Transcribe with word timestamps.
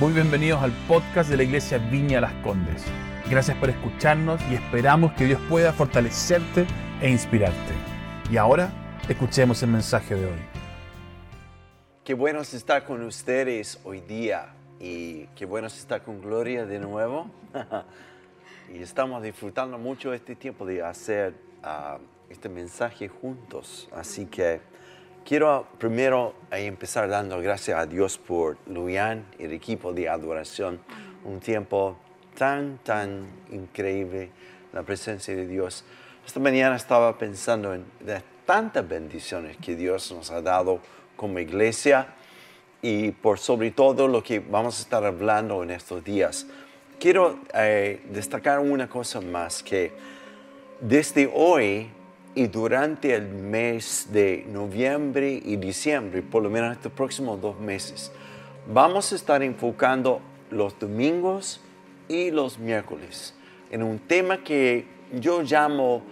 Muy 0.00 0.12
bienvenidos 0.12 0.60
al 0.60 0.72
podcast 0.88 1.30
de 1.30 1.36
la 1.36 1.44
Iglesia 1.44 1.78
Viña 1.78 2.20
Las 2.20 2.32
Condes. 2.42 2.82
Gracias 3.30 3.56
por 3.58 3.70
escucharnos 3.70 4.40
y 4.50 4.54
esperamos 4.54 5.12
que 5.12 5.24
Dios 5.24 5.40
pueda 5.48 5.72
fortalecerte 5.72 6.66
e 7.00 7.08
inspirarte. 7.08 7.72
Y 8.28 8.36
ahora, 8.36 8.72
escuchemos 9.08 9.62
el 9.62 9.70
mensaje 9.70 10.16
de 10.16 10.26
hoy. 10.26 10.38
Qué 12.02 12.12
bueno 12.12 12.40
es 12.40 12.54
estar 12.54 12.84
con 12.84 13.04
ustedes 13.04 13.78
hoy 13.84 14.00
día 14.00 14.52
y 14.80 15.26
qué 15.36 15.46
bueno 15.46 15.68
es 15.68 15.78
estar 15.78 16.02
con 16.02 16.20
Gloria 16.20 16.66
de 16.66 16.80
nuevo. 16.80 17.30
y 18.74 18.82
estamos 18.82 19.22
disfrutando 19.22 19.78
mucho 19.78 20.12
este 20.12 20.34
tiempo 20.34 20.66
de 20.66 20.82
hacer 20.82 21.34
ah, 21.62 21.98
este 22.28 22.48
mensaje 22.48 23.06
juntos. 23.06 23.88
Así 23.92 24.26
que 24.26 24.60
quiero 25.24 25.66
primero 25.78 26.34
empezar 26.50 27.08
dando 27.08 27.40
gracias 27.40 27.78
a 27.78 27.86
Dios 27.86 28.18
por 28.18 28.58
Luian 28.66 29.24
y 29.38 29.44
el 29.44 29.52
equipo 29.52 29.92
de 29.92 30.08
adoración. 30.08 30.80
Un 31.24 31.40
tiempo 31.40 31.96
tan, 32.36 32.78
tan 32.78 33.26
increíble, 33.50 34.30
la 34.72 34.82
presencia 34.82 35.34
de 35.34 35.46
Dios. 35.46 35.84
Esta 36.26 36.40
mañana 36.40 36.76
estaba 36.76 37.16
pensando 37.16 37.74
en 37.74 37.84
las 38.04 38.22
tantas 38.44 38.86
bendiciones 38.86 39.56
que 39.56 39.74
Dios 39.74 40.12
nos 40.12 40.30
ha 40.30 40.42
dado 40.42 40.80
como 41.16 41.38
iglesia 41.38 42.08
y 42.82 43.12
por 43.12 43.38
sobre 43.38 43.70
todo 43.70 44.08
lo 44.08 44.22
que 44.22 44.40
vamos 44.40 44.78
a 44.78 44.82
estar 44.82 45.04
hablando 45.04 45.62
en 45.62 45.70
estos 45.70 46.04
días. 46.04 46.46
Quiero 47.00 47.40
eh, 47.54 48.02
destacar 48.10 48.58
una 48.60 48.88
cosa 48.88 49.20
más, 49.20 49.62
que 49.62 49.92
desde 50.80 51.30
hoy 51.34 51.88
y 52.34 52.48
durante 52.48 53.14
el 53.14 53.28
mes 53.28 54.08
de 54.10 54.46
noviembre 54.50 55.40
y 55.44 55.56
diciembre, 55.56 56.22
por 56.22 56.42
lo 56.42 56.50
menos 56.50 56.72
estos 56.72 56.92
próximos 56.92 57.40
dos 57.40 57.58
meses, 57.60 58.10
vamos 58.72 59.12
a 59.12 59.16
estar 59.16 59.42
enfocando 59.42 60.20
los 60.50 60.78
domingos 60.78 61.60
y 62.08 62.30
los 62.30 62.58
miércoles 62.58 63.34
en 63.70 63.82
un 63.82 63.98
tema 63.98 64.38
que 64.38 64.86
yo 65.12 65.42
llamo 65.42 66.02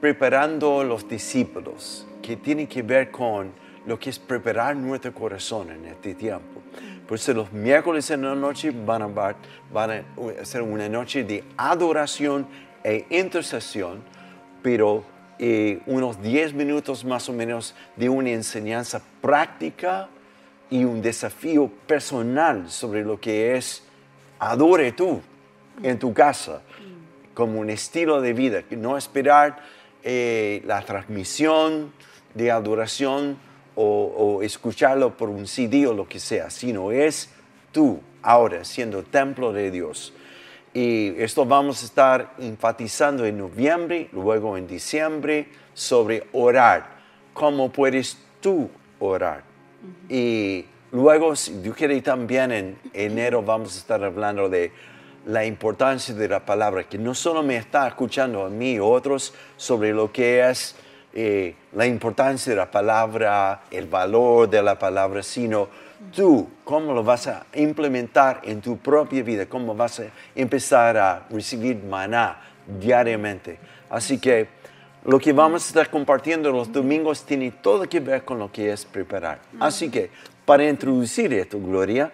preparando 0.00 0.84
los 0.84 1.08
discípulos, 1.08 2.06
que 2.22 2.36
tiene 2.36 2.68
que 2.68 2.82
ver 2.82 3.10
con 3.10 3.50
lo 3.86 3.98
que 3.98 4.10
es 4.10 4.18
preparar 4.20 4.76
nuestro 4.76 5.12
corazón 5.12 5.70
en 5.70 5.84
este 5.86 6.14
tiempo. 6.14 6.60
Por 7.06 7.16
eso 7.16 7.32
los 7.34 7.52
miércoles 7.52 8.08
en 8.10 8.22
la 8.22 8.36
noche 8.36 8.70
van 8.70 9.02
a, 9.02 9.34
van 9.72 9.90
a 9.90 10.44
ser 10.44 10.62
una 10.62 10.88
noche 10.88 11.24
de 11.24 11.42
adoración 11.56 12.46
e 12.84 13.04
intercesión, 13.10 14.02
pero 14.62 15.04
eh, 15.44 15.80
unos 15.86 16.22
10 16.22 16.54
minutos 16.54 17.04
más 17.04 17.28
o 17.28 17.32
menos 17.32 17.74
de 17.96 18.08
una 18.08 18.30
enseñanza 18.30 19.02
práctica 19.20 20.08
y 20.70 20.84
un 20.84 21.02
desafío 21.02 21.68
personal 21.84 22.70
sobre 22.70 23.02
lo 23.02 23.18
que 23.18 23.56
es 23.56 23.82
adore 24.38 24.92
tú 24.92 25.20
en 25.82 25.98
tu 25.98 26.14
casa 26.14 26.62
como 27.34 27.58
un 27.58 27.70
estilo 27.70 28.20
de 28.20 28.34
vida, 28.34 28.62
no 28.70 28.96
esperar 28.96 29.58
eh, 30.04 30.62
la 30.64 30.80
transmisión 30.82 31.92
de 32.34 32.52
adoración 32.52 33.36
o, 33.74 34.42
escucharlo 34.44 35.16
por 35.16 35.28
un 35.28 35.48
CD 35.48 35.88
o 35.88 35.92
lo 35.92 36.06
que 36.06 36.20
sea, 36.20 36.50
sino 36.50 36.92
es 36.92 37.30
tú 37.72 38.00
ahora 38.22 38.64
siendo 38.64 39.02
templo 39.02 39.52
de 39.52 39.72
Dios. 39.72 40.14
Y 40.74 41.14
esto 41.18 41.44
vamos 41.44 41.82
a 41.82 41.86
estar 41.86 42.34
enfatizando 42.38 43.26
en 43.26 43.38
noviembre, 43.38 44.08
luego 44.12 44.56
en 44.56 44.66
diciembre, 44.66 45.48
sobre 45.74 46.24
orar. 46.32 46.86
¿Cómo 47.34 47.70
puedes 47.70 48.16
tú 48.40 48.70
orar? 48.98 49.42
Y 50.08 50.64
luego, 50.90 51.36
si 51.36 51.54
Dios 51.54 51.76
quiere, 51.76 52.00
también 52.00 52.52
en 52.52 52.78
enero 52.94 53.42
vamos 53.42 53.74
a 53.76 53.78
estar 53.78 54.02
hablando 54.02 54.48
de 54.48 54.72
la 55.26 55.44
importancia 55.44 56.14
de 56.14 56.28
la 56.28 56.44
palabra, 56.44 56.84
que 56.84 56.98
no 56.98 57.14
solo 57.14 57.42
me 57.42 57.56
está 57.56 57.86
escuchando 57.86 58.44
a 58.44 58.48
mí 58.48 58.78
o 58.78 58.88
otros 58.88 59.34
sobre 59.56 59.92
lo 59.92 60.10
que 60.10 60.48
es 60.48 60.74
eh, 61.14 61.54
la 61.74 61.86
importancia 61.86 62.50
de 62.50 62.56
la 62.56 62.70
palabra, 62.70 63.64
el 63.70 63.86
valor 63.86 64.48
de 64.48 64.62
la 64.62 64.78
palabra, 64.78 65.22
sino 65.22 65.68
tú, 66.14 66.48
cómo 66.64 66.92
lo 66.92 67.02
vas 67.02 67.26
a 67.26 67.46
implementar 67.54 68.40
en 68.44 68.60
tu 68.60 68.76
propia 68.78 69.22
vida, 69.22 69.46
cómo 69.46 69.74
vas 69.74 70.00
a 70.00 70.04
empezar 70.34 70.96
a 70.96 71.26
recibir 71.30 71.82
maná 71.82 72.40
diariamente. 72.80 73.58
Así 73.90 74.18
que 74.18 74.48
lo 75.04 75.18
que 75.18 75.32
vamos 75.32 75.64
a 75.64 75.68
estar 75.68 75.90
compartiendo 75.90 76.50
los 76.50 76.72
domingos 76.72 77.24
tiene 77.24 77.50
todo 77.50 77.88
que 77.88 78.00
ver 78.00 78.24
con 78.24 78.38
lo 78.38 78.50
que 78.50 78.72
es 78.72 78.84
preparar. 78.84 79.40
Así 79.58 79.90
que 79.90 80.10
para 80.44 80.68
introducir 80.68 81.32
esto, 81.32 81.58
Gloria, 81.58 82.12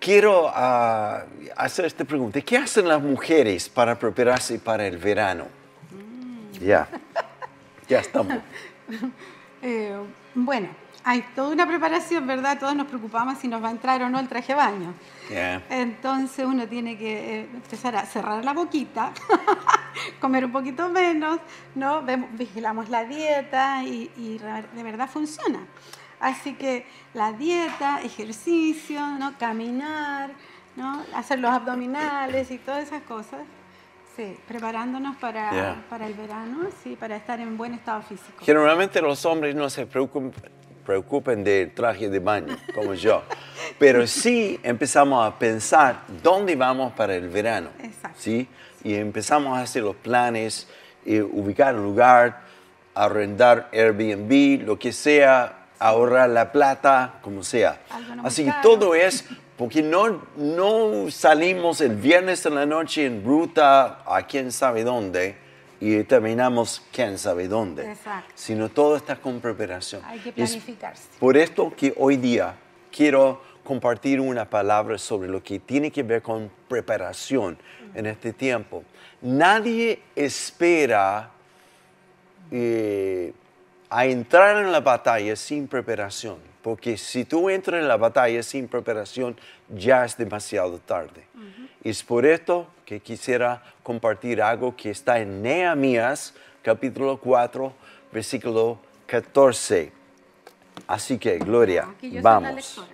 quiero 0.00 0.50
ah, 0.52 1.24
hacer 1.56 1.84
esta 1.86 2.04
pregunta. 2.04 2.40
¿Qué 2.40 2.56
hacen 2.56 2.88
las 2.88 3.00
mujeres 3.00 3.68
para 3.68 3.98
prepararse 3.98 4.58
para 4.58 4.86
el 4.86 4.98
verano? 4.98 5.46
Mm. 5.90 6.64
Ya, 6.64 6.88
ya 7.88 8.00
estamos. 8.00 8.38
Eh, 9.66 9.96
bueno, 10.34 10.68
hay 11.04 11.22
toda 11.34 11.50
una 11.52 11.66
preparación, 11.66 12.26
¿verdad? 12.26 12.58
Todos 12.58 12.74
nos 12.74 12.86
preocupamos 12.86 13.38
si 13.38 13.46
nos 13.46 13.62
va 13.62 13.68
a 13.68 13.72
entrar 13.72 14.02
o 14.02 14.08
no 14.08 14.18
el 14.18 14.26
traje 14.26 14.54
de 14.54 14.54
baño. 14.54 14.94
Entonces 15.68 16.46
uno 16.46 16.66
tiene 16.66 16.96
que 16.96 17.40
eh, 17.40 17.48
empezar 17.52 17.94
a 17.94 18.06
cerrar 18.06 18.42
la 18.42 18.54
boquita, 18.54 19.12
comer 20.20 20.46
un 20.46 20.52
poquito 20.52 20.88
menos, 20.88 21.40
¿no? 21.74 22.02
vigilamos 22.32 22.88
la 22.88 23.04
dieta 23.04 23.84
y, 23.84 24.38
de 24.38 24.82
verdad 24.82 25.08
funciona. 25.08 25.60
Así 26.20 26.54
que 26.54 26.86
la 27.12 27.32
dieta, 27.32 28.00
ejercicio, 28.02 29.00
¿no? 29.18 29.36
caminar, 29.38 30.30
¿no? 30.74 31.04
hacer 31.14 31.38
los 31.38 31.50
abdominales 31.50 32.50
y 32.50 32.56
todas 32.56 32.84
esas 32.84 33.02
cosas. 33.02 33.40
Sí, 34.16 34.38
preparándonos 34.46 35.16
para, 35.16 35.82
para 35.90 36.06
el 36.06 36.14
verano, 36.14 36.68
sí, 36.84 36.94
para 36.94 37.16
estar 37.16 37.40
en 37.40 37.56
buen 37.56 37.74
estado 37.74 38.00
físico. 38.00 38.44
Generalmente 38.44 39.02
los 39.02 39.26
hombres 39.26 39.56
no 39.56 39.68
se 39.68 39.86
preocupan, 39.86 40.32
preocupen 40.84 41.44
del 41.44 41.72
traje 41.72 42.08
de 42.08 42.18
baño, 42.18 42.56
como 42.74 42.94
yo. 42.94 43.22
Pero 43.78 44.06
sí 44.06 44.60
empezamos 44.62 45.26
a 45.26 45.38
pensar 45.38 46.02
dónde 46.22 46.56
vamos 46.56 46.92
para 46.92 47.14
el 47.14 47.28
verano. 47.28 47.70
Exacto. 47.82 48.18
¿sí? 48.20 48.48
Y 48.82 48.94
empezamos 48.94 49.58
a 49.58 49.62
hacer 49.62 49.82
los 49.82 49.96
planes, 49.96 50.68
y 51.04 51.20
ubicar 51.20 51.74
un 51.74 51.82
lugar, 51.82 52.42
arrendar 52.94 53.68
Airbnb, 53.72 54.66
lo 54.66 54.78
que 54.78 54.92
sea, 54.92 55.66
ahorrar 55.78 56.30
la 56.30 56.52
plata, 56.52 57.14
como 57.20 57.42
sea. 57.42 57.80
Así 58.22 58.44
que 58.44 58.52
todo 58.62 58.94
es 58.94 59.24
porque 59.56 59.82
no, 59.82 60.22
no 60.36 61.10
salimos 61.10 61.80
el 61.80 61.96
viernes 61.96 62.44
en 62.46 62.54
la 62.54 62.66
noche 62.66 63.06
en 63.06 63.24
ruta 63.24 64.02
a 64.06 64.26
quién 64.26 64.50
sabe 64.50 64.82
dónde 64.82 65.43
y 65.84 66.02
terminamos 66.04 66.82
quién 66.90 67.18
sabe 67.18 67.46
dónde. 67.46 67.90
Exacto. 67.90 68.32
Sino 68.34 68.70
todo 68.70 68.96
está 68.96 69.16
con 69.16 69.38
preparación. 69.40 70.00
Hay 70.06 70.18
que 70.18 70.32
planificarse. 70.32 71.08
por 71.20 71.36
esto 71.36 71.74
que 71.76 71.92
hoy 71.98 72.16
día 72.16 72.56
quiero 72.90 73.42
compartir 73.62 74.18
una 74.18 74.48
palabra 74.48 74.96
sobre 74.96 75.28
lo 75.28 75.42
que 75.42 75.58
tiene 75.58 75.90
que 75.90 76.02
ver 76.02 76.22
con 76.22 76.50
preparación 76.68 77.58
en 77.94 78.06
este 78.06 78.32
tiempo. 78.32 78.82
Nadie 79.20 80.00
espera 80.16 81.30
eh, 82.50 83.34
a 83.90 84.06
entrar 84.06 84.64
en 84.64 84.72
la 84.72 84.80
batalla 84.80 85.36
sin 85.36 85.68
preparación, 85.68 86.38
porque 86.62 86.96
si 86.96 87.26
tú 87.26 87.50
entras 87.50 87.82
en 87.82 87.88
la 87.88 87.98
batalla 87.98 88.42
sin 88.42 88.68
preparación, 88.68 89.36
ya 89.68 90.06
es 90.06 90.16
demasiado 90.16 90.78
tarde. 90.78 91.24
Es 91.84 92.02
por 92.02 92.24
esto 92.24 92.66
que 92.86 93.00
quisiera 93.00 93.62
compartir 93.82 94.40
algo 94.42 94.74
que 94.74 94.90
está 94.90 95.18
en 95.20 95.42
Nehemías, 95.42 96.34
capítulo 96.62 97.18
4, 97.18 97.72
versículo 98.10 98.78
14. 99.06 99.92
Así 100.86 101.18
que, 101.18 101.38
Gloria, 101.38 101.86
vamos. 102.22 102.84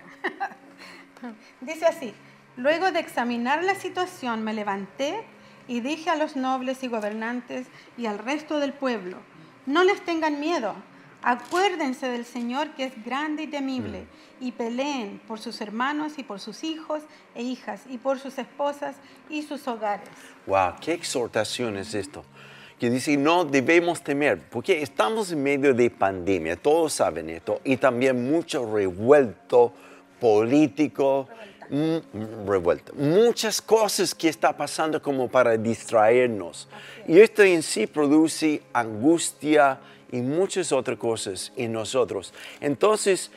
Dice 1.61 1.85
así, 1.85 2.13
luego 2.57 2.91
de 2.91 2.99
examinar 2.99 3.63
la 3.63 3.75
situación 3.75 4.43
me 4.43 4.53
levanté 4.53 5.23
y 5.67 5.79
dije 5.79 6.09
a 6.09 6.15
los 6.15 6.35
nobles 6.35 6.83
y 6.83 6.87
gobernantes 6.87 7.67
y 7.97 8.07
al 8.07 8.19
resto 8.19 8.59
del 8.59 8.73
pueblo, 8.73 9.17
no 9.65 9.83
les 9.83 10.03
tengan 10.03 10.39
miedo 10.39 10.75
Acuérdense 11.23 12.07
del 12.07 12.25
Señor 12.25 12.71
que 12.71 12.85
es 12.85 13.05
grande 13.05 13.43
y 13.43 13.47
temible 13.47 14.01
mm. 14.01 14.43
y 14.43 14.51
peleen 14.51 15.21
por 15.27 15.39
sus 15.39 15.61
hermanos 15.61 16.13
y 16.17 16.23
por 16.23 16.39
sus 16.39 16.63
hijos 16.63 17.03
e 17.35 17.43
hijas 17.43 17.81
y 17.89 17.99
por 17.99 18.19
sus 18.19 18.37
esposas 18.39 18.95
y 19.29 19.43
sus 19.43 19.67
hogares. 19.67 20.09
Wow, 20.47 20.73
qué 20.81 20.93
exhortación 20.93 21.77
es 21.77 21.93
esto. 21.93 22.25
Que 22.79 22.89
dice, 22.89 23.15
no 23.15 23.45
debemos 23.45 24.01
temer, 24.01 24.39
porque 24.49 24.81
estamos 24.81 25.31
en 25.31 25.43
medio 25.43 25.71
de 25.75 25.91
pandemia, 25.91 26.55
todos 26.55 26.93
saben 26.93 27.29
esto, 27.29 27.61
y 27.63 27.77
también 27.77 28.31
mucho 28.31 28.65
revuelto 28.65 29.71
político, 30.19 31.27
mm, 31.69 32.47
revuelto. 32.47 32.93
Muchas 32.95 33.61
cosas 33.61 34.15
que 34.15 34.29
está 34.29 34.57
pasando 34.57 34.99
como 34.99 35.27
para 35.27 35.57
distraernos. 35.57 36.67
Y 37.07 37.19
esto 37.19 37.43
en 37.43 37.61
sí 37.61 37.85
produce 37.85 38.63
angustia, 38.73 39.79
y 40.11 40.21
muchas 40.21 40.71
otras 40.71 40.97
cosas 40.97 41.51
en 41.55 41.73
nosotros. 41.73 42.33
Entonces, 42.59 43.31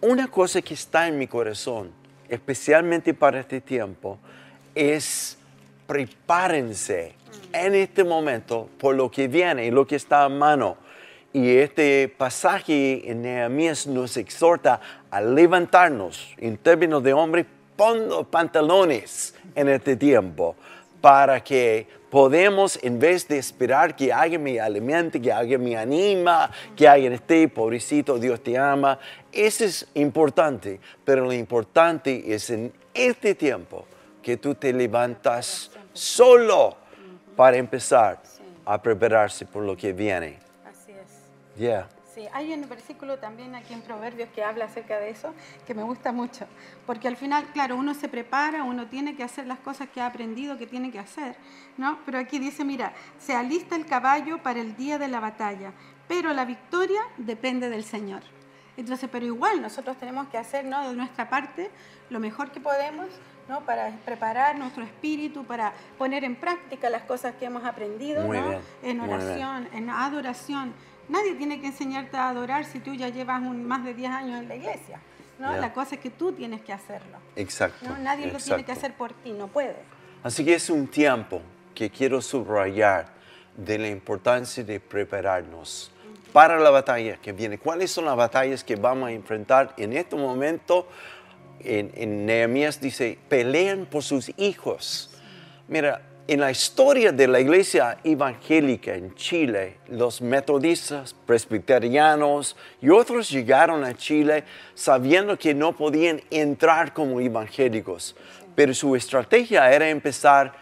una 0.00 0.28
cosa 0.28 0.62
que 0.62 0.74
está 0.74 1.08
en 1.08 1.18
mi 1.18 1.26
corazón 1.26 2.00
especialmente 2.30 3.12
para 3.12 3.40
este 3.40 3.60
tiempo, 3.60 4.18
es 4.74 5.36
prepárense 5.86 7.14
en 7.52 7.74
este 7.74 8.04
momento 8.04 8.70
por 8.78 8.94
lo 8.94 9.10
que 9.10 9.26
viene 9.28 9.66
y 9.66 9.70
lo 9.70 9.86
que 9.86 9.96
está 9.96 10.24
a 10.24 10.28
mano. 10.28 10.76
Y 11.32 11.56
este 11.56 12.08
pasaje 12.08 13.10
en 13.10 13.22
Nehemías 13.22 13.86
nos 13.86 14.16
exhorta 14.16 14.80
a 15.10 15.20
levantarnos 15.20 16.34
en 16.38 16.56
términos 16.56 17.02
de 17.02 17.12
hombre, 17.12 17.44
pon 17.76 18.26
pantalones 18.30 19.34
en 19.54 19.68
este 19.68 19.96
tiempo 19.96 20.54
para 21.00 21.42
que 21.42 21.86
podemos, 22.10 22.78
en 22.82 22.98
vez 22.98 23.26
de 23.28 23.38
esperar 23.38 23.94
que 23.94 24.12
alguien 24.12 24.42
me 24.42 24.60
alimente, 24.60 25.20
que 25.20 25.32
alguien 25.32 25.62
me 25.62 25.76
anima, 25.76 26.50
que 26.76 26.86
alguien 26.86 27.12
esté, 27.12 27.48
pobrecito, 27.48 28.18
Dios 28.18 28.42
te 28.42 28.58
ama, 28.58 28.98
eso 29.32 29.64
es 29.64 29.86
importante, 29.94 30.80
pero 31.04 31.24
lo 31.24 31.32
importante 31.32 32.34
es 32.34 32.50
en 32.50 32.72
este 32.92 33.34
tiempo 33.34 33.86
que 34.22 34.36
tú 34.36 34.54
te 34.54 34.72
levantas 34.72 35.70
solo 35.92 36.76
para 37.36 37.56
empezar 37.56 38.20
a 38.64 38.82
prepararse 38.82 39.46
por 39.46 39.62
lo 39.62 39.76
que 39.76 39.92
viene. 39.92 40.38
Así 40.64 40.92
es. 40.92 41.58
Yeah. 41.58 41.88
Sí, 42.14 42.26
hay 42.32 42.52
un 42.52 42.68
versículo 42.68 43.18
también 43.18 43.54
aquí 43.54 43.72
en 43.72 43.82
Proverbios 43.82 44.28
que 44.30 44.42
habla 44.42 44.64
acerca 44.64 44.98
de 44.98 45.10
eso, 45.10 45.32
que 45.64 45.74
me 45.74 45.84
gusta 45.84 46.10
mucho, 46.10 46.46
porque 46.84 47.06
al 47.06 47.16
final, 47.16 47.46
claro, 47.52 47.76
uno 47.76 47.94
se 47.94 48.08
prepara, 48.08 48.64
uno 48.64 48.88
tiene 48.88 49.14
que 49.14 49.22
hacer 49.22 49.46
las 49.46 49.60
cosas 49.60 49.88
que 49.90 50.00
ha 50.00 50.06
aprendido 50.06 50.58
que 50.58 50.66
tiene 50.66 50.90
que 50.90 50.98
hacer, 50.98 51.36
¿no? 51.76 52.00
Pero 52.04 52.18
aquí 52.18 52.40
dice, 52.40 52.64
mira, 52.64 52.92
se 53.20 53.36
alista 53.36 53.76
el 53.76 53.86
caballo 53.86 54.42
para 54.42 54.60
el 54.60 54.76
día 54.76 54.98
de 54.98 55.06
la 55.06 55.20
batalla, 55.20 55.72
pero 56.08 56.32
la 56.32 56.44
victoria 56.44 57.00
depende 57.16 57.70
del 57.70 57.84
Señor. 57.84 58.22
Entonces, 58.76 59.08
pero 59.12 59.26
igual 59.26 59.62
nosotros 59.62 59.96
tenemos 59.96 60.26
que 60.28 60.38
hacer, 60.38 60.64
¿no? 60.64 60.88
De 60.88 60.96
nuestra 60.96 61.28
parte 61.28 61.70
lo 62.08 62.18
mejor 62.18 62.50
que 62.50 62.58
podemos, 62.58 63.06
¿no? 63.48 63.60
Para 63.60 63.88
preparar 64.04 64.58
nuestro 64.58 64.82
espíritu, 64.82 65.44
para 65.44 65.72
poner 65.96 66.24
en 66.24 66.34
práctica 66.34 66.90
las 66.90 67.02
cosas 67.02 67.34
que 67.36 67.44
hemos 67.44 67.64
aprendido, 67.64 68.26
¿no? 68.26 68.60
En 68.82 69.00
oración, 69.00 69.68
en 69.72 69.90
adoración 69.90 70.74
Nadie 71.10 71.34
tiene 71.34 71.60
que 71.60 71.66
enseñarte 71.66 72.16
a 72.16 72.28
adorar 72.28 72.64
si 72.64 72.78
tú 72.78 72.94
ya 72.94 73.08
llevas 73.08 73.42
más 73.42 73.84
de 73.84 73.94
10 73.94 74.10
años 74.10 74.40
en 74.40 74.48
la 74.48 74.54
iglesia. 74.54 75.00
¿no? 75.40 75.56
La 75.56 75.72
cosa 75.72 75.96
es 75.96 76.00
que 76.00 76.10
tú 76.10 76.32
tienes 76.32 76.60
que 76.60 76.72
hacerlo. 76.72 77.18
Exacto. 77.34 77.90
Nadie 78.00 78.30
lo 78.30 78.38
tiene 78.38 78.64
que 78.64 78.72
hacer 78.72 78.94
por 78.94 79.12
ti, 79.14 79.32
no 79.32 79.48
puede. 79.48 79.76
Así 80.22 80.44
que 80.44 80.54
es 80.54 80.70
un 80.70 80.86
tiempo 80.86 81.42
que 81.74 81.90
quiero 81.90 82.20
subrayar 82.20 83.08
de 83.56 83.78
la 83.78 83.88
importancia 83.88 84.62
de 84.62 84.78
prepararnos 84.78 85.90
para 86.32 86.58
la 86.60 86.70
batalla 86.70 87.16
que 87.16 87.32
viene. 87.32 87.58
¿Cuáles 87.58 87.90
son 87.90 88.04
las 88.04 88.16
batallas 88.16 88.62
que 88.62 88.76
vamos 88.76 89.08
a 89.08 89.12
enfrentar 89.12 89.74
en 89.78 89.94
este 89.94 90.14
momento? 90.14 90.86
En, 91.58 91.90
en 91.94 92.24
Nehemías 92.24 92.80
dice, 92.80 93.18
peleen 93.28 93.86
por 93.86 94.04
sus 94.04 94.30
hijos. 94.36 95.10
Mira, 95.66 96.02
en 96.30 96.38
la 96.38 96.52
historia 96.52 97.10
de 97.10 97.26
la 97.26 97.40
iglesia 97.40 97.98
evangélica 98.04 98.94
en 98.94 99.16
Chile, 99.16 99.78
los 99.88 100.22
metodistas, 100.22 101.12
presbiterianos 101.26 102.56
y 102.80 102.88
otros 102.88 103.30
llegaron 103.30 103.82
a 103.82 103.96
Chile 103.96 104.44
sabiendo 104.72 105.36
que 105.36 105.54
no 105.54 105.76
podían 105.76 106.22
entrar 106.30 106.94
como 106.94 107.20
evangélicos, 107.20 108.14
pero 108.54 108.72
su 108.74 108.94
estrategia 108.94 109.72
era 109.72 109.90
empezar 109.90 110.52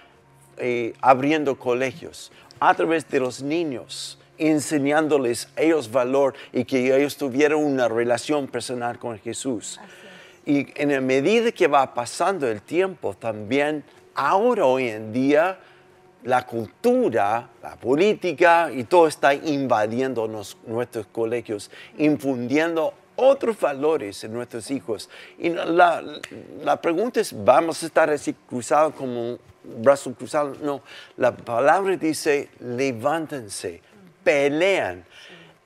eh, 0.56 0.94
abriendo 1.02 1.58
colegios 1.58 2.32
a 2.60 2.72
través 2.72 3.06
de 3.06 3.20
los 3.20 3.42
niños 3.42 4.18
enseñándoles 4.38 5.50
ellos 5.54 5.92
valor 5.92 6.32
y 6.50 6.64
que 6.64 6.96
ellos 6.96 7.18
tuvieran 7.18 7.58
una 7.58 7.88
relación 7.88 8.46
personal 8.46 8.98
con 8.98 9.18
Jesús. 9.18 9.78
Y 10.46 10.66
en 10.80 10.92
la 10.92 11.02
medida 11.02 11.52
que 11.52 11.66
va 11.66 11.92
pasando 11.92 12.48
el 12.48 12.62
tiempo, 12.62 13.12
también 13.12 13.84
ahora 14.18 14.66
hoy 14.66 14.88
en 14.88 15.12
día 15.12 15.58
la 16.24 16.44
cultura, 16.44 17.48
la 17.62 17.76
política 17.76 18.68
y 18.74 18.84
todo 18.84 19.06
está 19.06 19.32
invadiendo 19.32 20.26
nuestros 20.66 21.06
colegios, 21.06 21.70
infundiendo 21.96 22.92
otros 23.14 23.58
valores 23.60 24.22
en 24.24 24.32
nuestros 24.32 24.70
hijos. 24.72 25.08
Y 25.38 25.50
la, 25.50 26.02
la, 26.62 26.80
pregunta 26.80 27.20
es, 27.20 27.32
¿vamos 27.44 27.82
a 27.82 27.86
estar 27.86 28.10
así 28.10 28.34
cruzados 28.48 28.94
como 28.94 29.30
un 29.30 29.38
brazo 29.80 30.12
cruzado? 30.12 30.56
No, 30.62 30.82
la 31.16 31.34
palabra 31.36 31.96
dice, 31.96 32.50
levántense, 32.58 33.80
pelean. 34.24 35.04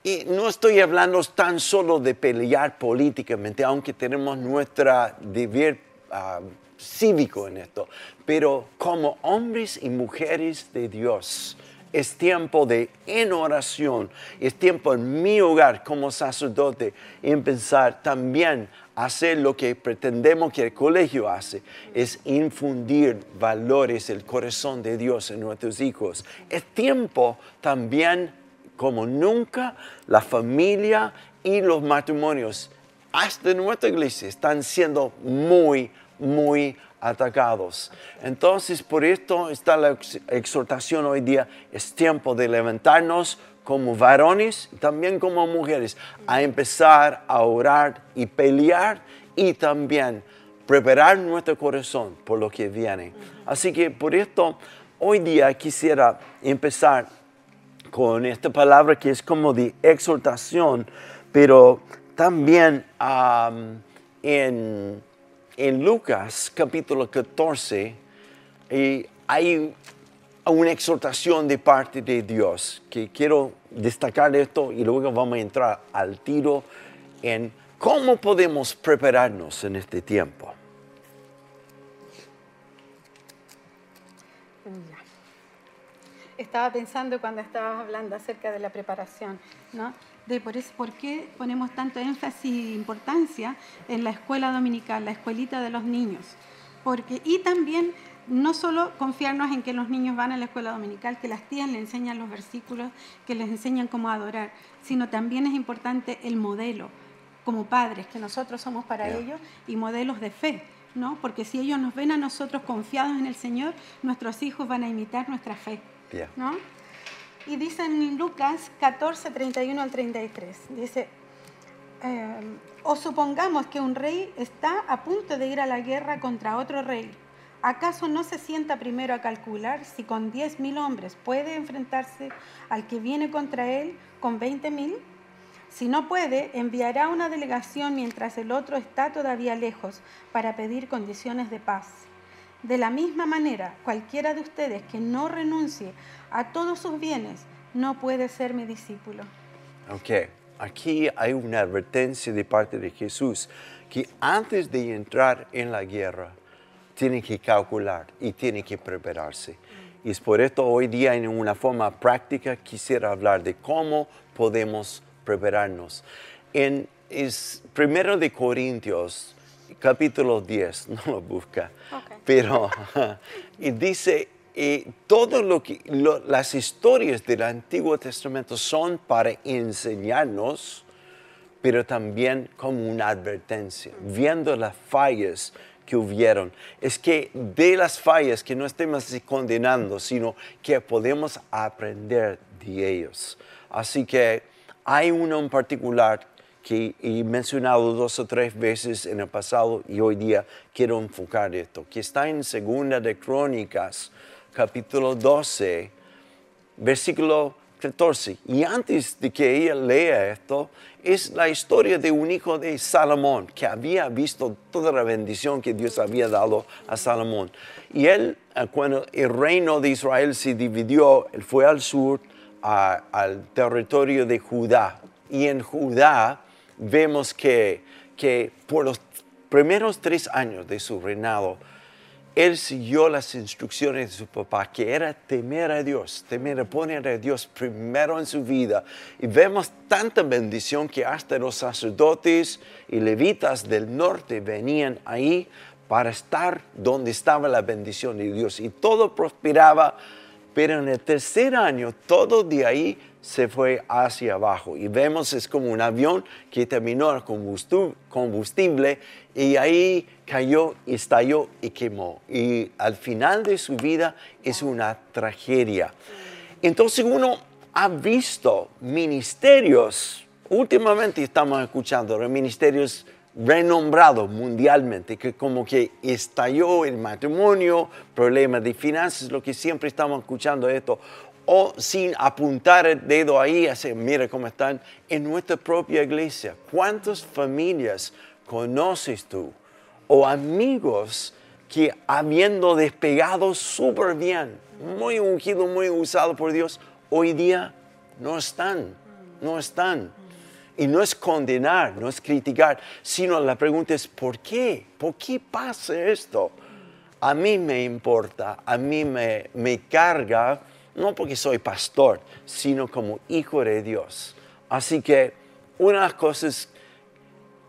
Y 0.03 0.25
no 0.27 0.47
estoy 0.47 0.79
hablando 0.79 1.23
tan 1.23 1.59
solo 1.59 1.99
de 1.99 2.13
pelear 2.13 2.77
políticamente, 2.77 3.63
aunque 3.63 3.93
tenemos 3.93 4.37
nuestra 4.37 5.15
deber 5.19 5.79
ah, 6.11 6.39
cívico 6.83 7.47
en 7.47 7.57
esto, 7.57 7.87
pero 8.25 8.65
como 8.77 9.17
hombres 9.21 9.79
y 9.81 9.89
mujeres 9.89 10.67
de 10.73 10.89
Dios, 10.89 11.57
es 11.93 12.15
tiempo 12.15 12.65
de 12.65 12.89
en 13.05 13.31
oración, 13.31 14.09
es 14.39 14.55
tiempo 14.55 14.95
en 14.95 15.21
mi 15.21 15.39
hogar 15.41 15.83
como 15.83 16.09
sacerdote 16.09 16.93
empezar 17.21 18.01
también 18.01 18.67
a 18.95 19.05
hacer 19.05 19.37
lo 19.37 19.55
que 19.55 19.75
pretendemos 19.75 20.51
que 20.51 20.63
el 20.63 20.73
colegio 20.73 21.29
hace, 21.29 21.61
es 21.93 22.19
infundir 22.25 23.23
valores, 23.39 24.09
el 24.09 24.25
corazón 24.25 24.81
de 24.81 24.97
Dios 24.97 25.29
en 25.29 25.39
nuestros 25.39 25.79
hijos. 25.81 26.25
Es 26.49 26.63
tiempo 26.63 27.37
también 27.61 28.31
como 28.75 29.05
nunca 29.05 29.75
la 30.07 30.21
familia 30.21 31.13
y 31.43 31.61
los 31.61 31.83
matrimonios 31.83 32.71
hasta 33.11 33.53
nuestra 33.53 33.89
iglesia 33.89 34.27
están 34.27 34.63
siendo 34.63 35.13
muy 35.23 35.91
muy 36.19 36.77
atacados. 37.01 37.91
Entonces, 38.21 38.81
por 38.81 39.03
esto 39.03 39.49
está 39.49 39.75
la 39.75 39.97
exhortación 40.29 41.05
hoy 41.05 41.21
día, 41.21 41.47
es 41.71 41.93
tiempo 41.93 42.33
de 42.35 42.47
levantarnos 42.47 43.39
como 43.63 43.95
varones, 43.95 44.69
también 44.79 45.19
como 45.19 45.47
mujeres, 45.47 45.97
a 46.27 46.41
empezar 46.41 47.23
a 47.27 47.41
orar 47.41 48.01
y 48.15 48.25
pelear 48.25 49.01
y 49.35 49.53
también 49.53 50.23
preparar 50.65 51.17
nuestro 51.17 51.57
corazón 51.57 52.15
por 52.23 52.39
lo 52.39 52.49
que 52.49 52.69
viene. 52.69 53.13
Así 53.45 53.73
que 53.73 53.91
por 53.91 54.15
esto, 54.15 54.57
hoy 54.99 55.19
día 55.19 55.53
quisiera 55.53 56.19
empezar 56.41 57.07
con 57.91 58.25
esta 58.25 58.49
palabra 58.49 58.97
que 58.97 59.09
es 59.09 59.21
como 59.21 59.53
de 59.53 59.73
exhortación, 59.81 60.87
pero 61.31 61.81
también 62.15 62.85
en 64.21 65.03
en 65.57 65.83
Lucas 65.83 66.51
capítulo 66.53 67.09
14 67.09 67.95
hay 69.27 69.73
una 70.45 70.71
exhortación 70.71 71.47
de 71.47 71.57
parte 71.57 72.01
de 72.01 72.21
Dios 72.23 72.81
que 72.89 73.09
quiero 73.09 73.53
destacar 73.69 74.35
esto 74.35 74.71
y 74.71 74.83
luego 74.83 75.11
vamos 75.11 75.37
a 75.37 75.41
entrar 75.41 75.81
al 75.93 76.19
tiro 76.19 76.63
en 77.21 77.51
cómo 77.77 78.17
podemos 78.17 78.75
prepararnos 78.75 79.63
en 79.63 79.75
este 79.75 80.01
tiempo. 80.01 80.53
Estaba 86.37 86.73
pensando 86.73 87.21
cuando 87.21 87.41
estabas 87.41 87.81
hablando 87.81 88.15
acerca 88.15 88.51
de 88.51 88.59
la 88.59 88.69
preparación, 88.69 89.39
¿no? 89.71 89.93
De 90.25 90.39
por, 90.39 90.57
eso, 90.57 90.71
por 90.77 90.91
qué 90.93 91.29
ponemos 91.37 91.71
tanto 91.71 91.99
énfasis 91.99 92.53
e 92.53 92.75
importancia 92.75 93.55
en 93.87 94.03
la 94.03 94.11
escuela 94.11 94.51
dominical, 94.51 95.05
la 95.05 95.11
escuelita 95.11 95.61
de 95.61 95.69
los 95.69 95.83
niños. 95.83 96.25
Porque, 96.83 97.21
y 97.23 97.39
también 97.39 97.91
no 98.27 98.53
solo 98.53 98.91
confiarnos 98.97 99.51
en 99.51 99.63
que 99.63 99.73
los 99.73 99.89
niños 99.89 100.15
van 100.15 100.31
a 100.31 100.37
la 100.37 100.45
escuela 100.45 100.71
dominical, 100.71 101.19
que 101.19 101.27
las 101.27 101.41
tías 101.49 101.67
les 101.69 101.81
enseñan 101.81 102.19
los 102.19 102.29
versículos, 102.29 102.91
que 103.27 103.35
les 103.35 103.49
enseñan 103.49 103.87
cómo 103.87 104.09
adorar, 104.09 104.51
sino 104.81 105.09
también 105.09 105.45
es 105.45 105.53
importante 105.53 106.19
el 106.23 106.35
modelo 106.35 106.89
como 107.43 107.65
padres, 107.65 108.07
que 108.07 108.19
nosotros 108.19 108.61
somos 108.61 108.85
para 108.85 109.09
ellos 109.09 109.39
y 109.67 109.75
modelos 109.75 110.21
de 110.21 110.31
fe, 110.31 110.63
¿no? 110.95 111.17
Porque 111.21 111.43
si 111.43 111.59
ellos 111.59 111.77
nos 111.79 111.93
ven 111.93 112.11
a 112.11 112.17
nosotros 112.17 112.63
confiados 112.63 113.17
en 113.17 113.27
el 113.27 113.35
Señor, 113.35 113.73
nuestros 114.01 114.41
hijos 114.43 114.65
van 114.67 114.83
a 114.83 114.87
imitar 114.87 115.27
nuestra 115.27 115.55
fe, 115.55 115.81
¿no? 116.37 116.53
Y 117.45 117.57
dice 117.57 117.83
en 117.83 118.17
Lucas 118.17 118.71
14, 118.79 119.31
31 119.31 119.81
al 119.81 119.91
33, 119.91 120.57
dice, 120.69 121.07
eh, 122.01 122.39
o 122.83 122.95
supongamos 122.95 123.67
que 123.67 123.81
un 123.81 123.95
rey 123.95 124.33
está 124.37 124.83
a 124.87 125.03
punto 125.03 125.37
de 125.37 125.47
ir 125.47 125.59
a 125.59 125.65
la 125.65 125.81
guerra 125.81 126.21
contra 126.21 126.57
otro 126.57 126.81
rey. 126.83 127.11
¿Acaso 127.61 128.07
no 128.07 128.23
se 128.23 128.39
sienta 128.39 128.77
primero 128.77 129.13
a 129.13 129.19
calcular 129.19 129.83
si 129.83 130.03
con 130.03 130.31
10.000 130.31 130.77
hombres 130.77 131.17
puede 131.23 131.55
enfrentarse 131.55 132.29
al 132.69 132.87
que 132.87 132.99
viene 132.99 133.29
contra 133.29 133.69
él 133.69 133.97
con 134.21 134.39
20.000? 134.39 134.95
Si 135.69 135.87
no 135.87 136.07
puede, 136.07 136.51
enviará 136.53 137.09
una 137.09 137.29
delegación 137.29 137.95
mientras 137.95 138.37
el 138.37 138.51
otro 138.51 138.77
está 138.77 139.11
todavía 139.11 139.55
lejos 139.55 140.01
para 140.31 140.55
pedir 140.55 140.87
condiciones 140.87 141.49
de 141.49 141.59
paz. 141.59 141.87
De 142.63 142.77
la 142.77 142.89
misma 142.89 143.25
manera, 143.25 143.75
cualquiera 143.83 144.33
de 144.33 144.39
ustedes 144.39 144.83
que 144.83 144.99
no 144.99 145.27
renuncie 145.27 145.93
a 146.33 146.51
todos 146.51 146.79
sus 146.79 146.99
bienes 146.99 147.45
no 147.73 147.99
puede 147.99 148.27
ser 148.27 148.53
mi 148.53 148.65
discípulo. 148.65 149.23
Ok, 149.89 150.29
aquí 150.59 151.07
hay 151.15 151.33
una 151.33 151.61
advertencia 151.61 152.33
de 152.33 152.43
parte 152.43 152.79
de 152.79 152.89
Jesús 152.89 153.49
que 153.89 154.09
antes 154.19 154.71
de 154.71 154.95
entrar 154.95 155.47
en 155.51 155.71
la 155.71 155.83
guerra, 155.83 156.33
tiene 156.95 157.21
que 157.21 157.39
calcular 157.39 158.07
y 158.19 158.33
tiene 158.33 158.63
que 158.63 158.77
prepararse. 158.77 159.57
Y 160.03 160.11
es 160.11 160.19
por 160.19 160.41
esto 160.41 160.65
hoy 160.65 160.87
día 160.87 161.15
en 161.15 161.27
una 161.27 161.55
forma 161.55 161.91
práctica 161.91 162.55
quisiera 162.55 163.11
hablar 163.11 163.43
de 163.43 163.55
cómo 163.55 164.07
podemos 164.35 165.01
prepararnos. 165.23 166.03
En 166.53 166.87
es 167.09 167.63
primero 167.73 168.17
de 168.17 168.31
Corintios, 168.31 169.35
capítulo 169.79 170.41
10, 170.41 170.89
no 170.89 171.01
lo 171.05 171.21
busca, 171.21 171.71
pero 172.25 172.69
y 173.59 173.71
dice, 173.71 174.29
y 174.55 174.85
todo 175.07 175.41
lo 175.41 175.63
que 175.63 175.81
las 176.27 176.53
historias 176.53 177.25
del 177.25 177.41
Antiguo 177.41 177.97
Testamento 177.97 178.55
son 178.55 178.99
para 178.99 179.31
enseñarnos, 179.43 180.85
pero 181.61 181.85
también 181.85 182.49
como 182.55 182.87
una 182.89 183.09
advertencia, 183.09 183.91
viendo 184.01 184.55
las 184.55 184.75
fallas 184.75 185.53
que 185.85 185.95
hubieron. 185.95 186.51
Es 186.81 186.99
que 186.99 187.31
de 187.33 187.77
las 187.77 187.99
fallas 187.99 188.43
que 188.43 188.55
no 188.55 188.65
estemos 188.65 189.07
condenando, 189.25 189.99
sino 189.99 190.35
que 190.61 190.79
podemos 190.81 191.39
aprender 191.49 192.39
de 192.63 192.89
ellos. 192.89 193.37
Así 193.69 194.05
que 194.05 194.43
hay 194.85 195.11
uno 195.11 195.39
en 195.39 195.49
particular 195.49 196.27
que 196.61 196.95
he 197.01 197.23
mencionado 197.23 197.93
dos 197.93 198.19
o 198.19 198.25
tres 198.25 198.57
veces 198.57 199.05
en 199.05 199.19
el 199.19 199.27
pasado 199.27 199.83
y 199.87 199.99
hoy 199.99 200.15
día 200.15 200.45
quiero 200.73 200.99
enfocar 200.99 201.53
esto, 201.55 201.85
que 201.89 201.99
está 201.99 202.29
en 202.29 202.43
Segunda 202.43 203.01
de 203.01 203.17
Crónicas, 203.19 204.11
capítulo 204.53 205.15
12, 205.15 205.89
versículo 206.77 207.55
14. 207.79 208.37
Y 208.47 208.63
antes 208.63 209.19
de 209.19 209.31
que 209.31 209.57
ella 209.57 209.75
lea 209.75 210.31
esto, 210.31 210.69
es 211.03 211.31
la 211.31 211.49
historia 211.49 211.97
de 211.97 212.11
un 212.11 212.31
hijo 212.31 212.57
de 212.57 212.77
Salomón 212.77 213.47
que 213.47 213.65
había 213.65 214.07
visto 214.07 214.55
toda 214.71 214.91
la 214.91 215.03
bendición 215.03 215.61
que 215.61 215.73
Dios 215.73 215.99
había 215.99 216.29
dado 216.29 216.65
a 216.87 216.95
Salomón. 216.95 217.51
Y 217.93 218.05
él, 218.05 218.37
eh, 218.55 218.67
cuando 218.71 219.05
el 219.11 219.29
reino 219.29 219.81
de 219.81 219.89
Israel 219.89 220.33
se 220.33 220.53
dividió, 220.55 221.27
él 221.33 221.43
fue 221.43 221.65
al 221.65 221.81
sur, 221.81 222.21
al 222.61 223.43
territorio 223.53 224.25
de 224.25 224.39
Judá. 224.39 225.01
Y 225.29 225.47
en 225.47 225.61
Judá 225.61 226.39
vemos 226.77 227.33
que, 227.33 227.83
que 228.15 228.51
por 228.67 228.85
los 228.85 229.01
primeros 229.49 229.99
tres 229.99 230.29
años 230.31 230.65
de 230.67 230.79
su 230.79 231.01
reinado, 231.01 231.57
él 232.35 232.57
siguió 232.57 233.09
las 233.09 233.35
instrucciones 233.35 234.11
de 234.11 234.17
su 234.17 234.25
papá, 234.25 234.71
que 234.71 234.91
era 234.91 235.13
temer 235.13 235.71
a 235.71 235.83
Dios, 235.83 236.25
temer, 236.27 236.65
poner 236.65 237.07
a 237.07 237.17
Dios 237.17 237.45
primero 237.45 238.19
en 238.19 238.25
su 238.25 238.43
vida. 238.43 238.83
Y 239.19 239.27
vemos 239.27 239.71
tanta 239.87 240.23
bendición 240.23 240.89
que 240.89 241.05
hasta 241.05 241.37
los 241.37 241.55
sacerdotes 241.55 242.59
y 242.89 242.99
levitas 242.99 243.69
del 243.69 243.95
norte 243.95 244.39
venían 244.39 244.99
ahí 245.05 245.47
para 245.87 246.09
estar 246.09 246.61
donde 246.73 247.11
estaba 247.11 247.47
la 247.47 247.61
bendición 247.61 248.17
de 248.17 248.31
Dios. 248.33 248.59
Y 248.59 248.69
todo 248.69 249.13
prosperaba, 249.13 249.95
pero 250.55 250.79
en 250.79 250.87
el 250.87 250.99
tercer 250.99 251.55
año 251.55 251.93
todo 252.07 252.43
de 252.43 252.65
ahí 252.65 252.97
se 253.23 253.47
fue 253.47 253.81
hacia 253.87 254.33
abajo. 254.33 254.75
Y 254.75 254.89
vemos 254.89 255.31
es 255.31 255.47
como 255.47 255.71
un 255.71 255.79
avión 255.79 256.25
que 256.51 256.65
terminó 256.65 257.15
el 257.15 257.23
combustible 257.23 258.99
y 259.33 259.55
ahí 259.55 260.05
cayó, 260.25 260.75
estalló 260.85 261.47
y 261.61 261.69
quemó. 261.69 262.21
Y 262.27 262.69
al 262.77 262.95
final 262.97 263.43
de 263.43 263.57
su 263.57 263.77
vida 263.77 264.15
es 264.43 264.61
una 264.61 264.99
tragedia. 265.13 265.93
Entonces 266.61 267.05
uno 267.05 267.37
ha 267.71 267.87
visto 267.87 268.69
ministerios, 268.81 270.25
últimamente 270.49 271.23
estamos 271.23 271.63
escuchando 271.63 272.17
los 272.17 272.29
ministerios 272.29 273.05
renombrados 273.35 274.29
mundialmente, 274.29 275.17
que 275.17 275.33
como 275.33 275.65
que 275.65 275.91
estalló 276.03 276.85
el 276.85 276.97
matrimonio, 276.97 277.89
problemas 278.13 278.63
de 278.63 278.73
finanzas, 278.73 279.31
lo 279.31 279.41
que 279.41 279.53
siempre 279.53 279.87
estamos 279.87 280.19
escuchando 280.19 280.69
esto 280.69 280.99
o 281.45 281.73
sin 281.77 282.13
apuntar 282.17 282.85
el 282.85 283.07
dedo 283.07 283.39
ahí, 283.39 283.67
así, 283.67 283.93
mira 283.93 284.27
cómo 284.27 284.47
están, 284.47 284.79
en 285.09 285.23
nuestra 285.23 285.57
propia 285.57 286.03
iglesia. 286.03 286.55
¿Cuántas 286.71 287.23
familias 287.23 288.13
conoces 288.45 289.25
tú 289.25 289.51
o 290.07 290.25
amigos 290.25 291.33
que 291.67 291.93
habiendo 292.07 292.75
despegado 292.75 293.53
súper 293.53 294.15
bien, 294.15 294.57
muy 294.97 295.19
ungido, 295.19 295.67
muy 295.67 295.89
usado 295.89 296.35
por 296.35 296.51
Dios, 296.53 296.79
hoy 297.09 297.33
día 297.33 297.73
no 298.19 298.37
están, 298.37 298.95
no 299.41 299.59
están? 299.59 300.11
Y 300.75 300.87
no 300.87 301.03
es 301.03 301.13
condenar, 301.13 301.95
no 301.97 302.09
es 302.09 302.19
criticar, 302.19 302.79
sino 303.03 303.39
la 303.39 303.55
pregunta 303.55 303.93
es, 303.93 304.07
¿por 304.07 304.39
qué? 304.39 304.85
¿Por 304.97 305.13
qué 305.15 305.39
pasa 305.39 305.93
esto? 306.09 306.51
A 307.19 307.33
mí 307.35 307.59
me 307.59 307.83
importa, 307.83 308.59
a 308.65 308.77
mí 308.77 309.05
me, 309.05 309.49
me 309.53 309.81
carga 309.81 310.59
no 310.95 311.15
porque 311.15 311.35
soy 311.35 311.57
pastor, 311.57 312.19
sino 312.45 312.87
como 312.87 313.19
hijo 313.27 313.63
de 313.63 313.81
Dios. 313.81 314.35
Así 314.69 315.01
que 315.01 315.33
una 315.79 315.99
de 315.99 316.03
las 316.05 316.13
cosas 316.13 316.69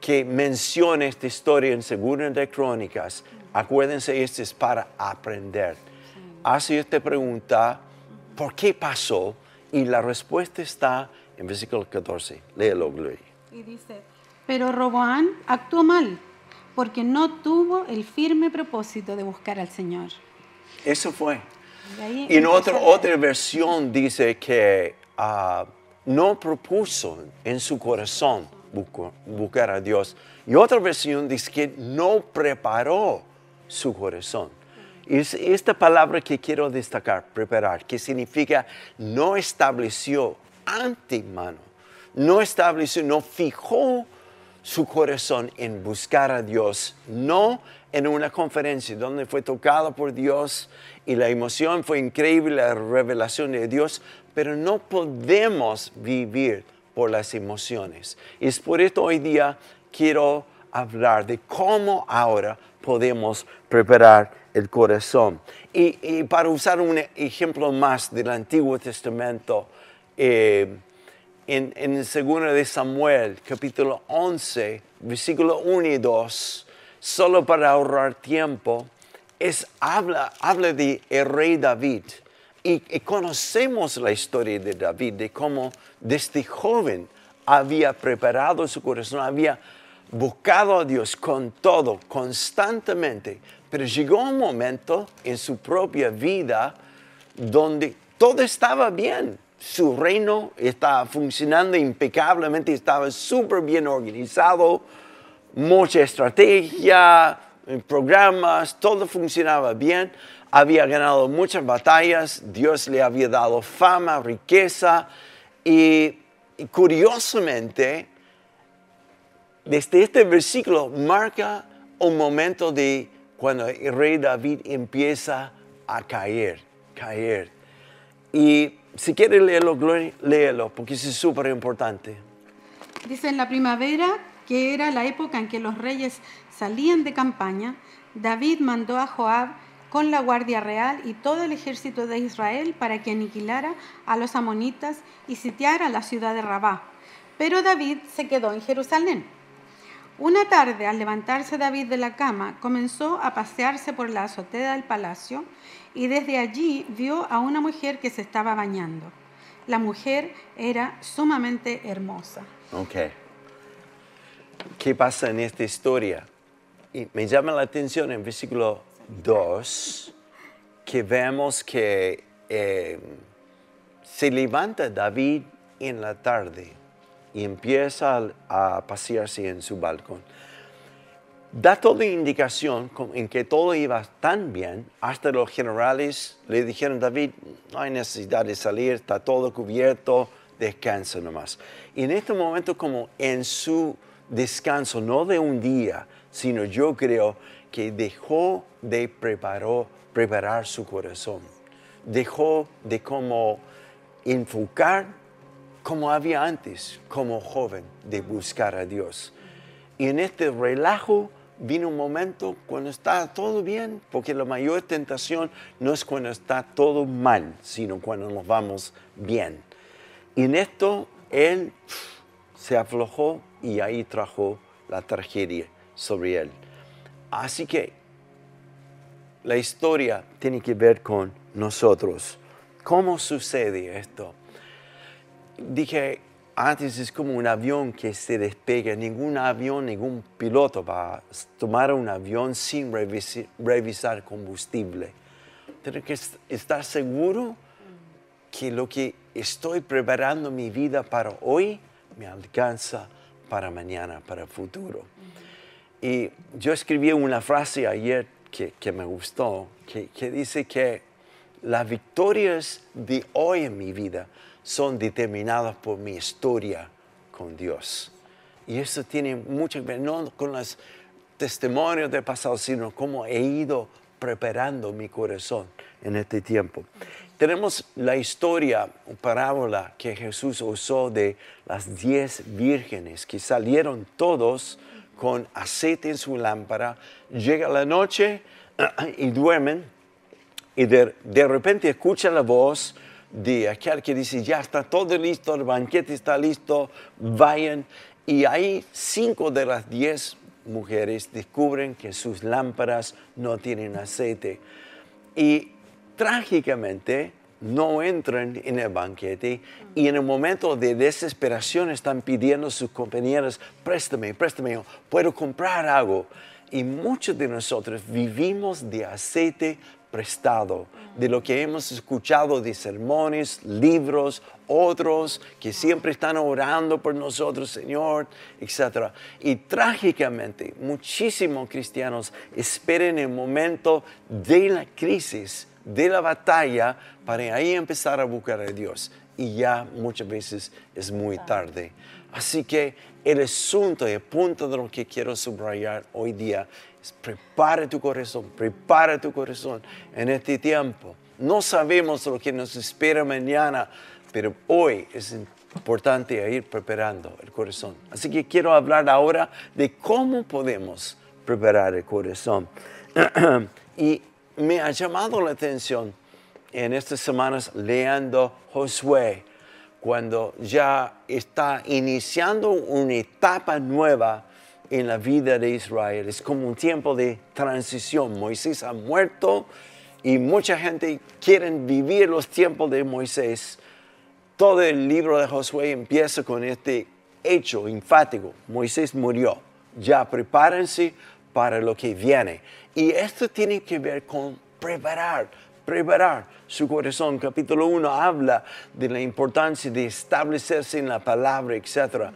que 0.01 0.25
menciona 0.25 1.07
esta 1.07 1.27
historia 1.27 1.73
en 1.73 1.83
Segunda 1.83 2.29
de 2.29 2.49
Crónicas, 2.49 3.25
acuérdense, 3.53 4.23
esto 4.23 4.43
es 4.43 4.53
para 4.53 4.89
aprender. 4.99 5.77
Hace 6.43 6.79
esta 6.79 7.01
pregunta, 7.01 7.81
¿por 8.37 8.55
qué 8.55 8.75
pasó? 8.75 9.35
Y 9.73 9.85
la 9.87 10.03
respuesta 10.03 10.61
está 10.61 11.11
en 11.37 11.47
versículo 11.47 11.89
14. 11.89 12.43
Léelo, 12.57 12.93
Gloria. 12.93 13.19
Y 13.51 13.63
dice, 13.63 14.03
pero 14.47 14.73
Roboán 14.73 15.31
actuó 15.47 15.83
mal, 15.83 16.19
porque 16.75 17.03
no 17.03 17.41
tuvo 17.41 17.87
el 17.87 18.05
firme 18.05 18.51
propósito 18.51 19.17
de 19.17 19.23
buscar 19.23 19.59
al 19.59 19.69
Señor. 19.69 20.11
Eso 20.85 21.13
fue. 21.13 21.41
Y 22.29 22.37
en 22.37 22.47
otra, 22.47 22.79
otra 22.79 23.17
versión 23.17 23.93
dice 23.93 24.37
que 24.39 24.95
ah, 25.17 25.67
no 26.05 26.39
propuso 26.39 27.19
en 27.45 27.61
su 27.61 27.79
corazón 27.79 28.49
buscar 29.27 29.71
a 29.71 29.81
Dios. 29.81 30.17
Y 30.47 30.55
otra 30.55 30.79
versión 30.79 31.29
dice 31.29 31.51
que 31.51 31.75
no 31.77 32.21
preparó 32.21 33.23
su 33.69 33.95
corazón. 33.95 34.51
Y 35.07 35.19
es 35.19 35.35
esta 35.35 35.75
palabra 35.75 36.21
que 36.21 36.39
quiero 36.39 36.71
destacar, 36.71 37.27
preparar, 37.33 37.85
que 37.85 37.99
significa 37.99 38.67
no 38.97 39.37
estableció 39.37 40.37
antemano, 40.65 41.59
no 42.15 42.41
estableció, 42.41 43.03
no 43.03 43.21
fijó 43.21 44.07
su 44.63 44.87
corazón 44.87 45.53
en 45.59 45.85
buscar 45.85 46.31
a 46.31 46.43
Dios, 46.43 46.97
no 47.07 47.61
en 47.95 48.09
una 48.09 48.29
conferencia 48.29 48.97
donde 48.97 49.25
fue 49.25 49.41
tocado 49.41 49.93
por 49.93 50.13
Dios 50.13 50.69
y 51.07 51.15
la 51.15 51.29
emoción 51.29 51.85
fue 51.85 52.01
increíble, 52.01 52.57
la 52.57 52.75
revelación 52.75 53.53
de 53.53 53.69
Dios, 53.69 54.03
pero 54.35 54.57
no 54.57 54.81
podemos 54.81 55.93
vivir 55.95 56.65
por 56.93 57.09
las 57.09 57.35
emociones. 57.35 58.19
Y 58.41 58.49
es 58.49 58.59
por 58.59 58.81
esto 58.81 59.05
hoy 59.05 59.21
día 59.21 59.57
quiero 59.97 60.45
hablar 60.73 61.25
de 61.25 61.39
cómo 61.47 62.05
ahora 62.09 62.59
podemos 62.81 63.47
preparar 63.69 64.33
el 64.55 64.69
corazón. 64.69 65.39
Y, 65.73 66.25
para 66.25 66.49
usar 66.49 66.81
un 66.81 66.99
ejemplo 67.15 67.71
más 67.71 68.13
del 68.13 68.29
Antiguo 68.29 68.77
Testamento, 68.77 69.69
eh, 70.17 70.67
en, 71.47 71.73
en 71.77 71.95
el 71.95 72.05
segundo 72.05 72.53
de 72.53 72.65
Samuel, 72.65 73.37
capítulo 73.47 74.03
11, 74.09 74.83
versículo 74.99 75.59
1 75.59 75.87
y 75.87 75.99
2, 75.99 76.64
solo 77.05 77.45
para 77.45 77.69
ahorrar 77.69 78.15
tiempo, 78.15 78.87
es, 79.39 79.67
habla, 79.79 80.33
habla 80.41 80.73
de 80.73 81.03
el 81.11 81.27
rey 81.27 81.59
David. 81.59 82.05
Y, 82.63 82.81
conocemos 83.01 83.99
la 83.99 84.11
historia 84.11 84.59
de 84.59 84.73
David, 84.73 85.13
de 85.13 85.31
cómo 85.31 85.71
desde 86.01 86.43
joven 86.43 87.07
había 87.45 87.93
preparado 87.93 88.67
su 88.67 88.81
corazón, 88.81 89.21
había 89.21 89.59
buscado 90.11 90.81
a 90.81 90.85
Dios 90.87 91.15
con 91.15 91.51
todo, 91.51 92.01
constantemente. 92.09 93.39
Pero 93.69 93.85
llegó 93.85 94.23
un 94.23 94.39
momento 94.39 95.07
en 95.25 95.37
su 95.37 95.59
propia 95.59 96.09
vida 96.09 96.75
donde 97.35 97.95
todo 98.17 98.41
estaba 98.41 98.89
bien. 98.89 99.39
Su 99.59 99.95
reino 99.95 100.53
estaba 100.57 101.05
funcionando 101.05 101.77
impecablemente, 101.77 102.73
estaba 102.73 103.11
súper 103.11 103.61
bien 103.61 103.87
organizado, 103.87 104.81
mucha 105.55 106.01
estrategia, 106.01 107.39
programas, 107.87 108.79
todo 108.79 109.07
funcionaba 109.07 109.73
bien, 109.75 110.13
había 110.51 110.87
ganado 110.87 111.29
muchas 111.29 111.65
batallas, 111.65 112.43
Dios 112.53 112.89
le 112.89 113.03
había 113.03 113.29
dado 113.29 113.63
fama, 113.63 114.21
riqueza 114.21 115.09
y, 115.65 116.19
curiosamente, 116.71 118.07
desde 119.65 120.03
este 120.03 120.25
versículo 120.25 120.89
marca 120.89 121.65
un 121.99 122.17
momento 122.17 122.71
de 122.71 123.09
cuando 123.37 123.67
el 123.67 123.93
rey 123.95 124.19
David 124.19 124.61
empieza 124.65 125.53
a 125.87 126.03
caer, 126.03 126.61
caer. 126.95 127.51
Y 128.33 128.75
si 128.95 129.15
quiere 129.15 129.41
leerlo, 129.41 129.77
léelo, 130.23 130.69
porque 130.69 130.95
es 130.95 131.03
súper 131.15 131.47
importante. 131.47 132.17
Dice, 133.09 133.29
en 133.29 133.37
la 133.37 133.49
primavera 133.49 134.19
que 134.47 134.75
era 134.75 134.91
la 134.91 135.05
época 135.05 135.39
en 135.39 135.49
que 135.49 135.61
los 135.61 135.77
reyes 135.79 136.21
salían 136.51 137.05
de 137.05 137.13
campaña, 137.13 137.75
David 138.15 138.61
mandó 138.61 138.99
a 138.99 139.07
Joab 139.07 139.49
con 139.91 140.11
la 140.11 140.21
Guardia 140.21 140.61
Real 140.61 141.01
y 141.05 141.15
todo 141.15 141.45
el 141.45 141.53
ejército 141.53 142.07
de 142.07 142.19
Israel 142.19 142.75
para 142.77 143.03
que 143.03 143.13
aniquilara 143.13 143.75
a 144.07 144.17
los 144.17 144.35
amonitas 144.35 144.99
y 145.29 145.37
sitiara 145.37 145.89
la 145.89 146.03
ciudad 146.03 146.35
de 146.35 146.43
Rabá. 146.43 146.83
Pero 147.39 147.63
David 147.63 147.99
se 148.13 148.27
quedó 148.27 148.53
en 148.53 148.61
Jerusalén. 148.61 149.25
Una 150.19 150.49
tarde, 150.49 150.87
al 150.87 150.99
levantarse 150.99 151.59
David 151.59 151.87
de 151.87 151.97
la 151.97 152.15
cama, 152.15 152.57
comenzó 152.61 153.21
a 153.23 153.35
pasearse 153.35 153.93
por 153.93 154.11
la 154.11 154.25
azotea 154.25 154.73
del 154.73 154.85
palacio 154.85 155.45
y 155.93 156.07
desde 156.07 156.39
allí 156.39 156.87
vio 156.89 157.27
a 157.31 157.41
una 157.41 157.61
mujer 157.61 157.99
que 157.99 158.11
se 158.11 158.23
estaba 158.23 158.55
bañando. 158.55 159.11
La 159.67 159.79
mujer 159.79 160.35
era 160.57 160.97
sumamente 161.01 161.81
hermosa. 161.85 162.43
Ok. 162.73 163.24
¿Qué 164.79 164.95
pasa 164.95 165.29
en 165.29 165.41
esta 165.41 165.63
historia? 165.63 166.25
Y 166.93 167.07
me 167.13 167.27
llama 167.27 167.53
la 167.53 167.63
atención 167.63 168.11
en 168.11 168.25
versículo 168.25 168.83
2 169.23 170.15
que 170.87 171.03
vemos 171.03 171.63
que 171.63 172.25
eh, 172.49 172.99
se 174.03 174.31
levanta 174.31 174.89
David 174.89 175.43
en 175.81 176.01
la 176.01 176.15
tarde 176.15 176.73
y 177.35 177.45
empieza 177.45 178.31
a 178.49 178.85
pasearse 178.87 179.49
en 179.49 179.61
su 179.61 179.79
balcón. 179.79 180.23
Da 181.53 181.77
toda 181.77 182.07
indicación 182.07 182.91
en 183.13 183.29
que 183.29 183.45
todo 183.45 183.75
iba 183.75 184.03
tan 184.21 184.53
bien, 184.53 184.91
hasta 185.01 185.31
los 185.31 185.51
generales 185.51 186.39
le 186.49 186.65
dijeron, 186.65 186.99
David, 187.01 187.33
no 187.71 187.81
hay 187.81 187.91
necesidad 187.91 188.47
de 188.47 188.57
salir, 188.57 188.93
está 188.93 189.21
todo 189.21 189.53
cubierto, 189.53 190.29
descansa 190.59 191.21
nomás. 191.21 191.59
Y 191.95 192.05
en 192.05 192.13
este 192.13 192.33
momento, 192.33 192.77
como 192.77 193.11
en 193.19 193.45
su 193.45 193.97
descanso, 194.29 195.01
no 195.01 195.25
de 195.25 195.39
un 195.39 195.61
día, 195.61 196.07
sino 196.31 196.65
yo 196.65 196.97
creo 196.97 197.37
que 197.71 197.93
dejó 197.93 198.65
de 198.83 199.09
preparar 199.09 200.67
su 200.67 200.85
corazón, 200.87 201.41
dejó 202.05 202.69
de 202.83 203.01
como 203.01 203.59
enfocar 204.25 205.07
como 205.83 206.11
había 206.11 206.43
antes, 206.43 206.99
como 207.09 207.41
joven, 207.41 207.85
de 208.05 208.23
buscar 208.23 208.75
a 208.75 208.87
Dios. 208.87 209.35
Y 209.99 210.09
en 210.09 210.19
este 210.19 210.51
relajo 210.51 211.31
vino 211.59 211.89
un 211.89 211.97
momento 211.97 212.57
cuando 212.67 212.91
está 212.91 213.33
todo 213.33 213.63
bien, 213.63 214.01
porque 214.11 214.33
la 214.33 214.47
mayor 214.47 214.81
tentación 214.83 215.51
no 215.79 215.93
es 215.93 216.05
cuando 216.05 216.31
está 216.31 216.63
todo 216.63 217.05
mal, 217.05 217.55
sino 217.61 218.01
cuando 218.01 218.31
nos 218.31 218.47
vamos 218.47 218.95
bien. 219.15 219.63
Y 220.35 220.45
en 220.45 220.55
esto 220.55 221.07
él 221.31 221.73
se 222.65 222.79
aflojó 222.79 223.43
y 223.63 223.81
ahí 223.81 224.05
trajo 224.05 224.59
la 224.89 225.03
tragedia 225.03 225.67
sobre 225.95 226.37
él. 226.39 226.51
Así 227.31 227.67
que 227.67 227.93
la 229.43 229.59
historia 229.59 230.25
tiene 230.39 230.63
que 230.63 230.73
ver 230.73 231.03
con 231.03 231.31
nosotros. 231.53 232.39
¿Cómo 232.83 233.19
sucede 233.19 233.99
esto? 233.99 234.33
dije, 235.59 236.21
antes 236.57 236.99
es 236.99 237.13
como 237.13 237.35
un 237.35 237.47
avión 237.47 237.93
que 237.93 238.15
se 238.15 238.39
despega. 238.39 238.97
Ningún 238.97 239.37
avión, 239.37 239.85
ningún 239.85 240.25
piloto 240.39 240.83
va 240.83 241.17
a 241.17 241.23
tomar 241.59 241.93
un 241.93 242.09
avión 242.09 242.55
sin 242.55 242.91
revisar, 243.59 244.25
combustible. 244.25 245.13
Tengo 245.83 246.03
que 246.03 246.17
estar 246.49 246.83
seguro 246.83 247.57
que 248.51 248.71
lo 248.71 248.89
que 248.89 249.15
estoy 249.35 249.83
preparando 249.83 250.51
mi 250.51 250.71
vida 250.71 251.03
para 251.03 251.37
hoy 251.43 251.79
me 252.19 252.27
alcanza 252.27 253.09
para 253.49 253.71
mañana, 253.71 254.21
para 254.21 254.43
el 254.43 254.49
futuro. 254.49 255.05
Y 256.01 256.31
yo 256.59 256.73
escribí 256.73 257.13
una 257.13 257.41
frase 257.41 257.87
ayer 257.87 258.27
que, 258.51 258.93
me 258.93 259.05
gustó, 259.05 259.69
que, 259.87 260.09
que 260.09 260.31
dice 260.31 260.65
que 260.65 261.03
las 261.63 261.89
victorias 261.89 262.83
de 262.95 263.25
hoy 263.33 263.65
en 263.65 263.77
mi 263.77 263.93
vida 263.93 264.27
son 264.63 264.99
determinadas 264.99 265.75
por 265.77 265.99
mi 265.99 266.13
historia 266.13 266.89
con 267.31 267.57
Dios. 267.57 268.13
Y 268.67 268.79
eso 268.79 269.05
tiene 269.05 269.37
mucho 269.37 269.81
que 269.81 269.87
ver, 269.87 270.01
no 270.01 270.31
con 270.37 270.53
los 270.53 270.79
testimonios 271.37 272.11
del 272.11 272.23
pasado, 272.23 272.57
sino 272.57 272.91
cómo 272.91 273.27
he 273.27 273.41
ido 273.41 273.89
preparando 274.19 274.93
mi 274.93 275.09
corazón 275.09 275.67
en 276.03 276.17
este 276.17 276.41
tiempo. 276.41 276.85
Tenemos 277.45 277.85
la 277.97 278.17
historia, 278.17 278.89
parábola 279.21 279.93
que 279.99 280.17
Jesús 280.17 280.63
usó 280.63 281.11
de 281.11 281.37
las 281.67 281.95
diez 281.95 282.43
vírgenes 282.47 283.27
que 283.27 283.39
salieron 283.39 284.07
todos 284.17 284.79
con 285.19 285.47
aceite 285.53 286.09
en 286.09 286.17
su 286.17 286.39
lámpara, 286.39 286.97
llega 287.29 287.69
la 287.69 287.85
noche 287.85 288.41
y 289.19 289.29
duermen 289.29 289.85
y 290.75 290.87
de, 290.87 291.15
de 291.23 291.47
repente 291.47 291.91
escucha 291.91 292.31
la 292.31 292.41
voz 292.41 292.95
de 293.31 293.69
aquel 293.69 294.03
que 294.03 294.15
dice, 294.15 294.43
ya 294.43 294.61
está 294.61 294.83
todo 294.83 295.19
listo, 295.19 295.55
el 295.55 295.65
banquete 295.65 296.15
está 296.15 296.39
listo, 296.39 296.89
vayan. 297.19 297.85
Y 298.25 298.47
ahí 298.47 298.83
cinco 298.91 299.51
de 299.51 299.67
las 299.67 299.91
diez 299.91 300.39
mujeres 300.65 301.29
descubren 301.31 301.95
que 301.95 302.15
sus 302.15 302.43
lámparas 302.43 303.15
no 303.37 303.59
tienen 303.59 303.99
aceite. 303.99 304.61
Y 305.37 305.74
trágicamente 306.17 307.33
no 307.61 308.03
entran 308.03 308.61
en 308.65 308.79
el 308.79 308.91
banquete 308.91 309.61
y 309.95 310.09
en 310.09 310.17
el 310.17 310.23
momento 310.23 310.77
de 310.77 310.95
desesperación 310.95 311.91
están 311.91 312.21
pidiendo 312.21 312.67
a 312.67 312.71
sus 312.71 312.91
compañeros, 312.91 313.59
préstame, 313.83 314.35
préstame, 314.35 314.81
puedo 315.09 315.35
comprar 315.35 315.87
algo. 315.87 316.27
Y 316.71 316.85
muchos 316.85 317.39
de 317.39 317.49
nosotros 317.49 318.03
vivimos 318.07 318.91
de 318.91 319.05
aceite 319.05 319.79
prestado, 320.11 320.87
de 321.17 321.29
lo 321.29 321.43
que 321.43 321.63
hemos 321.63 321.91
escuchado 321.91 322.61
de 322.61 322.75
sermones, 322.75 323.65
libros, 323.65 324.43
otros 324.67 325.41
que 325.59 325.73
siempre 325.73 326.13
están 326.13 326.37
orando 326.37 326.99
por 326.99 327.15
nosotros, 327.15 327.71
Señor, 327.71 328.27
etc. 328.61 329.11
Y 329.41 329.57
trágicamente, 329.57 330.75
muchísimos 330.81 331.69
cristianos 331.69 332.33
esperan 332.55 333.19
el 333.19 333.29
momento 333.29 334.05
de 334.29 334.69
la 334.69 334.87
crisis, 334.87 335.67
de 335.85 336.09
la 336.09 336.21
batalla, 336.21 336.97
para 337.25 337.55
ahí 337.55 337.75
empezar 337.75 338.21
a 338.21 338.25
buscar 338.25 338.61
a 338.61 338.67
Dios. 338.67 339.11
Y 339.37 339.57
ya 339.57 339.87
muchas 339.97 340.29
veces 340.29 340.73
es 340.95 341.11
muy 341.11 341.39
tarde. 341.39 341.93
Así 342.33 342.65
que 342.65 342.95
el 343.25 343.41
asunto 343.41 344.09
y 344.09 344.13
el 344.13 344.21
punto 344.21 344.69
de 344.69 344.77
lo 344.77 344.91
que 344.91 345.07
quiero 345.07 345.35
subrayar 345.35 346.05
hoy 346.13 346.33
día 346.33 346.67
prepara 347.21 347.89
tu 347.89 348.01
corazón, 348.01 348.51
prepara 348.57 349.21
tu 349.21 349.33
corazón 349.33 349.83
en 350.15 350.29
este 350.29 350.59
tiempo. 350.59 351.15
No 351.39 351.61
sabemos 351.61 352.27
lo 352.27 352.39
que 352.39 352.53
nos 352.53 352.77
espera 352.77 353.25
mañana, 353.25 353.89
pero 354.33 354.55
hoy 354.67 355.07
es 355.13 355.37
importante 355.75 356.51
ir 356.51 356.65
preparando 356.65 357.37
el 357.43 357.51
corazón. 357.51 357.95
Así 358.11 358.31
que 358.31 358.47
quiero 358.47 358.73
hablar 358.73 359.09
ahora 359.09 359.51
de 359.75 359.93
cómo 359.93 360.43
podemos 360.45 361.17
preparar 361.45 361.95
el 361.95 362.05
corazón. 362.05 362.69
y 363.97 364.23
me 364.57 364.81
ha 364.81 364.91
llamado 364.91 365.41
la 365.41 365.51
atención 365.51 366.15
en 366.73 366.93
estas 366.93 367.21
semanas 367.21 367.71
leyendo 367.75 368.53
Josué, 368.73 369.45
cuando 370.01 370.55
ya 370.61 371.21
está 371.29 371.83
iniciando 371.87 372.71
una 372.71 373.15
etapa 373.15 373.79
nueva 373.79 374.45
en 374.91 375.07
la 375.07 375.17
vida 375.17 375.59
de 375.59 375.71
Israel. 375.71 376.29
Es 376.29 376.43
como 376.43 376.69
un 376.69 376.75
tiempo 376.75 377.15
de 377.15 377.39
transición. 377.55 378.39
Moisés 378.39 378.83
ha 378.83 378.93
muerto 378.93 379.67
y 380.23 380.39
mucha 380.39 380.77
gente 380.79 381.21
quiere 381.43 381.71
vivir 381.71 382.29
los 382.29 382.49
tiempos 382.49 382.91
de 382.91 383.03
Moisés. 383.03 383.79
Todo 384.57 384.83
el 384.83 385.09
libro 385.09 385.39
de 385.39 385.47
Josué 385.47 385.93
empieza 385.93 386.43
con 386.43 386.65
este 386.65 387.07
hecho 387.43 387.89
enfático. 387.89 388.53
Moisés 388.69 389.15
murió. 389.15 389.59
Ya 389.99 390.29
prepárense 390.29 391.15
para 391.53 391.81
lo 391.81 391.97
que 391.97 392.15
viene. 392.15 392.61
Y 392.95 393.11
esto 393.11 393.49
tiene 393.49 393.83
que 393.83 393.99
ver 393.99 394.25
con 394.25 394.57
preparar, 394.79 395.49
preparar 395.85 396.47
su 396.67 396.87
corazón. 396.87 397.39
Capítulo 397.39 397.87
1 397.87 398.09
habla 398.09 398.65
de 398.93 399.09
la 399.09 399.21
importancia 399.21 399.91
de 399.91 400.07
establecerse 400.07 401.01
en 401.01 401.09
la 401.09 401.19
palabra, 401.19 401.75
etc. 401.75 402.31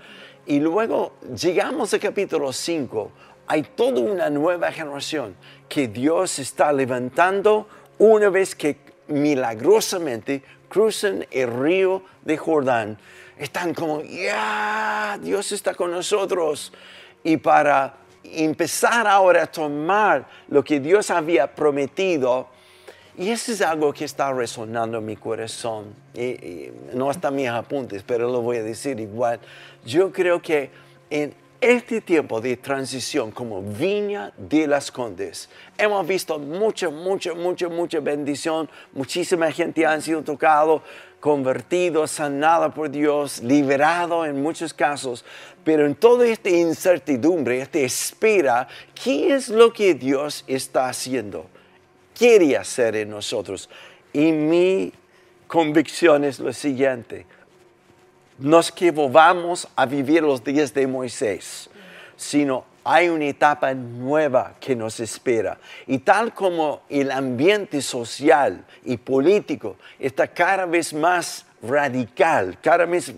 Y 0.47 0.59
luego 0.59 1.12
llegamos 1.33 1.94
al 1.94 2.01
capítulo 2.01 2.53
5. 2.53 3.12
Hay 3.47 3.62
toda 3.62 4.01
una 4.01 4.29
nueva 4.31 4.73
generación 4.73 5.37
que 5.68 5.87
Dios 5.87 6.40
está 6.40 6.73
levantando 6.73 7.68
una 7.99 8.29
vez 8.29 8.57
que 8.57 8.79
milagrosamente 9.07 10.42
cruzan 10.68 11.25
el 11.31 11.53
río 11.53 12.03
de 12.25 12.37
Jordán. 12.37 12.99
Están 13.38 13.75
como, 13.75 14.03
ya, 14.03 15.18
Dios 15.23 15.53
está 15.53 15.75
con 15.75 15.92
nosotros. 15.92 16.73
Y 17.23 17.37
para 17.37 18.08
empezar 18.35 19.07
ahora 19.07 19.45
a 19.45 19.47
tomar 19.47 20.27
lo 20.49 20.62
que 20.62 20.81
Dios 20.81 21.11
había 21.11 21.55
prometido, 21.55 22.49
y 23.17 23.31
eso 23.31 23.51
es 23.51 23.61
algo 23.62 23.93
que 23.93 24.05
está 24.05 24.33
resonando 24.33 24.99
en 24.99 25.05
mi 25.05 25.17
corazón. 25.17 25.93
Y, 26.14 26.71
no 26.95 27.11
está 27.11 27.33
mis 27.33 27.49
apuntes, 27.49 28.05
pero 28.07 28.31
lo 28.31 28.43
voy 28.43 28.59
a 28.59 28.62
decir 28.62 29.01
igual. 29.01 29.41
Yo 29.85 30.12
creo 30.12 30.41
que 30.41 30.71
en 31.11 31.35
este 31.61 32.01
tiempo 32.01 32.40
de 32.40 32.57
transición 32.57 33.33
como 33.33 33.62
viña 33.62 34.33
de 34.37 34.66
las 34.66 34.92
condes, 34.92 35.49
hemos 35.77 36.07
visto 36.07 36.38
mucha, 36.38 36.88
mucha, 36.88 37.35
mucha, 37.35 37.68
mucha 37.68 38.01
bendición. 38.01 38.71
Muchísima 38.92 39.51
gente 39.51 39.85
ha 39.85 40.01
sido 40.01 40.23
tocado, 40.23 40.83
convertido, 41.18 42.07
sanada 42.07 42.73
por 42.73 42.90
Dios, 42.90 43.42
liberado 43.42 44.25
en 44.25 44.40
muchos 44.40 44.73
casos. 44.73 45.25
Pero 45.64 45.85
en 45.85 45.94
toda 45.97 46.27
esta 46.27 46.49
incertidumbre, 46.49 47.61
esta 47.61 47.81
espera, 47.81 48.68
¿qué 48.94 49.35
es 49.35 49.49
lo 49.49 49.73
que 49.73 49.94
Dios 49.94 50.44
está 50.47 50.88
haciendo? 50.88 51.47
Quiere 52.16 52.57
hacer 52.57 52.94
en 52.94 53.11
nosotros. 53.11 53.68
Y 54.12 54.31
mi 54.31 54.92
convicción 55.49 56.25
es 56.25 56.38
lo 56.38 56.53
siguiente 56.53 57.27
nos 58.38 58.70
que 58.70 58.90
vamos 58.90 59.68
a 59.74 59.85
vivir 59.85 60.22
los 60.22 60.42
días 60.42 60.72
de 60.72 60.87
Moisés, 60.87 61.68
sino 62.16 62.64
hay 62.85 63.09
una 63.09 63.27
etapa 63.27 63.74
nueva 63.74 64.55
que 64.59 64.74
nos 64.74 64.98
espera. 65.01 65.59
Y 65.87 65.98
tal 65.98 66.33
como 66.33 66.83
el 66.88 67.11
ambiente 67.11 67.83
social 67.83 68.64
y 68.85 68.96
político 68.96 69.77
está 69.98 70.27
cada 70.27 70.64
vez 70.64 70.94
más 70.94 71.44
radical, 71.62 72.59
cada 72.62 72.87
vez, 72.87 73.12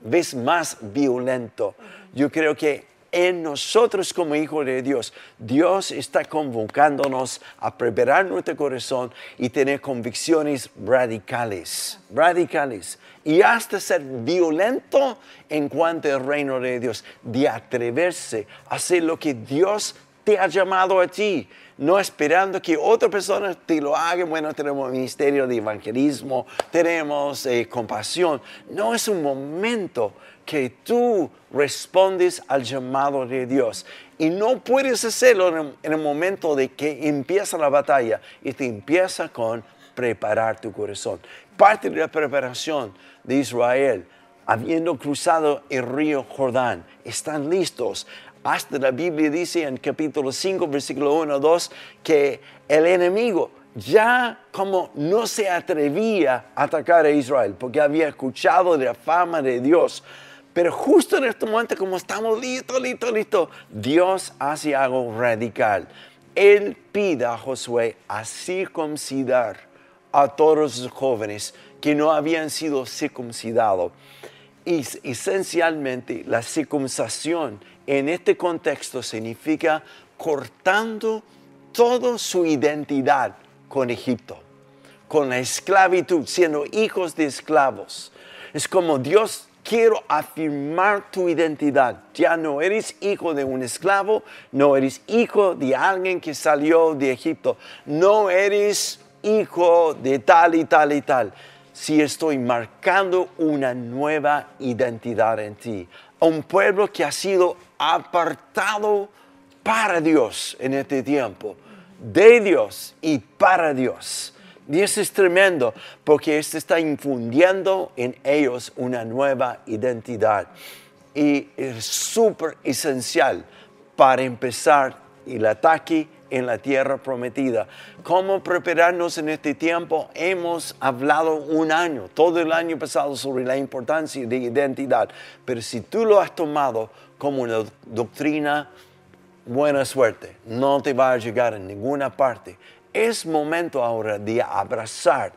vez 0.00 0.34
más 0.34 0.76
violento, 0.80 1.74
yo 2.12 2.30
creo 2.30 2.56
que 2.56 2.94
en 3.12 3.44
nosotros 3.44 4.12
como 4.12 4.34
hijos 4.34 4.66
de 4.66 4.82
Dios, 4.82 5.12
Dios 5.38 5.92
está 5.92 6.24
convocándonos 6.24 7.40
a 7.58 7.78
preparar 7.78 8.26
nuestro 8.26 8.56
corazón 8.56 9.12
y 9.38 9.50
tener 9.50 9.80
convicciones 9.80 10.68
radicales, 10.84 12.00
radicales. 12.12 12.98
Y 13.24 13.40
hasta 13.40 13.80
ser 13.80 14.02
violento 14.02 15.18
en 15.48 15.68
cuanto 15.68 16.14
al 16.14 16.24
reino 16.24 16.60
de 16.60 16.78
Dios, 16.78 17.04
de 17.22 17.48
atreverse 17.48 18.46
a 18.68 18.74
hacer 18.74 19.02
lo 19.02 19.18
que 19.18 19.32
Dios 19.32 19.94
te 20.24 20.38
ha 20.38 20.46
llamado 20.46 21.00
a 21.00 21.06
ti, 21.06 21.48
no 21.76 21.98
esperando 21.98 22.60
que 22.60 22.76
otra 22.76 23.08
persona 23.08 23.54
te 23.54 23.80
lo 23.80 23.96
haga. 23.96 24.24
Bueno, 24.24 24.52
tenemos 24.52 24.90
ministerio 24.90 25.46
de 25.46 25.56
evangelismo, 25.56 26.46
tenemos 26.70 27.46
eh, 27.46 27.68
compasión. 27.68 28.40
No 28.70 28.94
es 28.94 29.08
un 29.08 29.22
momento 29.22 30.12
que 30.44 30.70
tú 30.82 31.30
respondes 31.52 32.42
al 32.48 32.62
llamado 32.62 33.26
de 33.26 33.46
Dios. 33.46 33.86
Y 34.18 34.30
no 34.30 34.60
puedes 34.60 35.04
hacerlo 35.04 35.74
en 35.82 35.92
el 35.92 35.98
momento 35.98 36.54
de 36.54 36.68
que 36.68 37.08
empieza 37.08 37.58
la 37.58 37.68
batalla 37.68 38.20
y 38.42 38.52
te 38.52 38.66
empieza 38.66 39.28
con 39.28 39.64
preparar 39.94 40.60
tu 40.60 40.72
corazón. 40.72 41.20
Parte 41.56 41.90
de 41.90 42.00
la 42.00 42.08
preparación 42.08 42.92
de 43.22 43.36
Israel, 43.36 44.06
habiendo 44.46 44.98
cruzado 44.98 45.62
el 45.70 45.84
río 45.84 46.24
Jordán, 46.28 46.84
están 47.04 47.48
listos. 47.48 48.06
Hasta 48.42 48.78
la 48.78 48.90
Biblia 48.90 49.30
dice 49.30 49.62
en 49.62 49.76
capítulo 49.78 50.32
5, 50.32 50.68
versículo 50.68 51.14
1, 51.14 51.38
2, 51.38 51.70
que 52.02 52.40
el 52.68 52.86
enemigo 52.86 53.50
ya 53.74 54.38
como 54.52 54.90
no 54.94 55.26
se 55.26 55.48
atrevía 55.48 56.46
a 56.54 56.64
atacar 56.64 57.06
a 57.06 57.10
Israel, 57.10 57.54
porque 57.58 57.80
había 57.80 58.08
escuchado 58.08 58.76
la 58.76 58.94
fama 58.94 59.42
de 59.42 59.60
Dios, 59.60 60.04
pero 60.52 60.70
justo 60.70 61.16
en 61.16 61.24
este 61.24 61.46
momento, 61.46 61.76
como 61.76 61.96
estamos 61.96 62.40
listos, 62.40 62.80
listos, 62.80 63.12
listos, 63.12 63.48
Dios 63.68 64.32
hace 64.38 64.74
algo 64.74 65.12
radical. 65.18 65.88
Él 66.34 66.76
pide 66.92 67.24
a 67.24 67.36
Josué 67.36 67.96
a 68.06 68.24
circuncidar 68.24 69.58
a 70.14 70.28
todos 70.28 70.78
los 70.78 70.90
jóvenes 70.92 71.54
que 71.80 71.94
no 71.94 72.12
habían 72.12 72.48
sido 72.48 72.86
circuncidados. 72.86 73.92
Y 74.64 74.82
esencialmente 75.02 76.24
la 76.26 76.40
circuncisión 76.40 77.60
en 77.86 78.08
este 78.08 78.36
contexto 78.36 79.02
significa 79.02 79.82
cortando 80.16 81.22
toda 81.72 82.16
su 82.16 82.46
identidad 82.46 83.34
con 83.68 83.90
Egipto, 83.90 84.38
con 85.08 85.28
la 85.28 85.40
esclavitud, 85.40 86.26
siendo 86.26 86.64
hijos 86.70 87.16
de 87.16 87.26
esclavos. 87.26 88.12
Es 88.54 88.68
como 88.68 88.98
Dios 88.98 89.48
quiero 89.64 90.04
afirmar 90.06 91.10
tu 91.10 91.28
identidad. 91.28 92.04
Ya 92.14 92.36
no 92.36 92.62
eres 92.62 92.94
hijo 93.00 93.34
de 93.34 93.42
un 93.42 93.64
esclavo, 93.64 94.22
no 94.52 94.76
eres 94.76 95.00
hijo 95.08 95.56
de 95.56 95.74
alguien 95.74 96.20
que 96.20 96.34
salió 96.34 96.94
de 96.94 97.10
Egipto, 97.10 97.56
no 97.84 98.30
eres 98.30 99.00
hijo 99.24 99.94
de 99.94 100.20
tal 100.20 100.54
y 100.54 100.64
tal 100.64 100.92
y 100.92 101.02
tal. 101.02 101.32
Si 101.72 102.00
estoy 102.00 102.38
marcando 102.38 103.30
una 103.38 103.74
nueva 103.74 104.50
identidad 104.60 105.40
en 105.40 105.56
ti, 105.56 105.88
un 106.20 106.42
pueblo 106.44 106.92
que 106.92 107.04
ha 107.04 107.10
sido 107.10 107.56
apartado 107.78 109.08
para 109.62 110.00
Dios 110.00 110.56
en 110.60 110.74
este 110.74 111.02
tiempo, 111.02 111.56
de 111.98 112.40
Dios 112.40 112.94
y 113.00 113.18
para 113.18 113.74
Dios. 113.74 114.34
Y 114.70 114.80
eso 114.80 115.00
es 115.00 115.12
tremendo 115.12 115.74
porque 116.04 116.38
esto 116.38 116.56
está 116.56 116.78
infundiendo 116.80 117.92
en 117.96 118.16
ellos 118.24 118.72
una 118.76 119.04
nueva 119.04 119.60
identidad. 119.66 120.48
Y 121.14 121.48
es 121.56 121.84
súper 121.84 122.56
esencial 122.62 123.44
para 123.96 124.22
empezar 124.22 124.96
el 125.26 125.44
ataque 125.46 126.08
en 126.36 126.46
la 126.46 126.58
tierra 126.58 126.98
prometida. 126.98 127.66
¿Cómo 128.02 128.42
prepararnos 128.42 129.18
en 129.18 129.28
este 129.28 129.54
tiempo? 129.54 130.08
Hemos 130.14 130.76
hablado 130.80 131.36
un 131.36 131.72
año, 131.72 132.08
todo 132.12 132.40
el 132.40 132.52
año 132.52 132.78
pasado, 132.78 133.16
sobre 133.16 133.44
la 133.44 133.56
importancia 133.56 134.26
de 134.26 134.36
identidad. 134.36 135.08
Pero 135.44 135.62
si 135.62 135.80
tú 135.80 136.04
lo 136.04 136.20
has 136.20 136.34
tomado 136.34 136.90
como 137.18 137.42
una 137.42 137.58
doctrina, 137.86 138.70
buena 139.46 139.84
suerte. 139.84 140.36
No 140.46 140.80
te 140.82 140.92
va 140.92 141.12
a 141.12 141.16
llegar 141.18 141.54
en 141.54 141.66
ninguna 141.66 142.16
parte 142.16 142.56
es 142.94 143.26
momento 143.26 143.84
ahora 143.84 144.18
de 144.18 144.40
abrazar. 144.40 145.32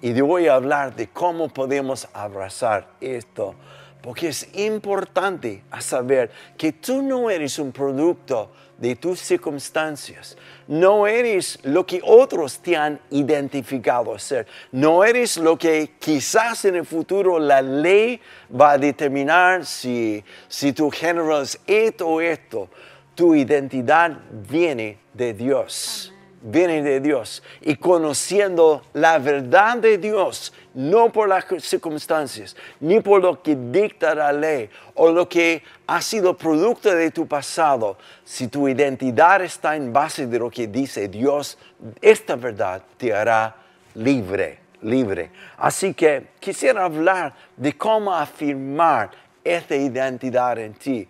Y 0.00 0.14
yo 0.14 0.24
voy 0.24 0.46
a 0.46 0.54
hablar 0.54 0.94
de 0.94 1.08
cómo 1.08 1.48
podemos 1.48 2.08
abrazar 2.14 2.88
esto. 3.00 3.54
Porque 4.00 4.28
es 4.28 4.48
importante 4.56 5.62
saber 5.80 6.30
que 6.56 6.72
tú 6.72 7.02
no 7.02 7.28
eres 7.28 7.58
un 7.58 7.70
producto 7.70 8.50
de 8.80 8.96
tus 8.96 9.20
circunstancias. 9.20 10.36
No 10.66 11.06
eres 11.06 11.58
lo 11.62 11.86
que 11.86 12.00
otros 12.02 12.58
te 12.58 12.76
han 12.76 12.98
identificado 13.10 14.14
a 14.14 14.18
ser. 14.18 14.46
No 14.72 15.04
eres 15.04 15.36
lo 15.36 15.56
que 15.56 15.92
quizás 15.98 16.64
en 16.64 16.76
el 16.76 16.86
futuro 16.86 17.38
la 17.38 17.60
ley 17.60 18.20
va 18.58 18.72
a 18.72 18.78
determinar 18.78 19.64
si, 19.66 20.24
si 20.48 20.72
tu 20.72 20.90
género 20.90 21.40
es 21.40 21.60
esto 21.66 22.08
o 22.08 22.20
esto. 22.20 22.68
Tu 23.14 23.34
identidad 23.34 24.18
viene 24.48 24.98
de 25.12 25.34
Dios 25.34 26.09
viene 26.40 26.82
de 26.82 27.00
Dios 27.00 27.42
y 27.60 27.76
conociendo 27.76 28.82
la 28.94 29.18
verdad 29.18 29.78
de 29.78 29.98
Dios, 29.98 30.52
no 30.74 31.10
por 31.10 31.28
las 31.28 31.44
circunstancias, 31.60 32.56
ni 32.80 33.00
por 33.00 33.22
lo 33.22 33.42
que 33.42 33.56
dicta 33.56 34.14
la 34.14 34.32
ley 34.32 34.70
o 34.94 35.10
lo 35.10 35.28
que 35.28 35.62
ha 35.86 36.00
sido 36.00 36.36
producto 36.36 36.94
de 36.94 37.10
tu 37.10 37.26
pasado, 37.26 37.98
si 38.24 38.48
tu 38.48 38.68
identidad 38.68 39.42
está 39.42 39.76
en 39.76 39.92
base 39.92 40.26
de 40.26 40.38
lo 40.38 40.50
que 40.50 40.66
dice 40.66 41.08
Dios, 41.08 41.58
esta 42.00 42.36
verdad 42.36 42.82
te 42.96 43.12
hará 43.12 43.56
libre, 43.94 44.60
libre. 44.82 45.30
Así 45.58 45.94
que 45.94 46.28
quisiera 46.38 46.84
hablar 46.84 47.34
de 47.56 47.76
cómo 47.76 48.14
afirmar 48.14 49.10
esta 49.44 49.74
identidad 49.74 50.58
en 50.58 50.74
ti. 50.74 51.08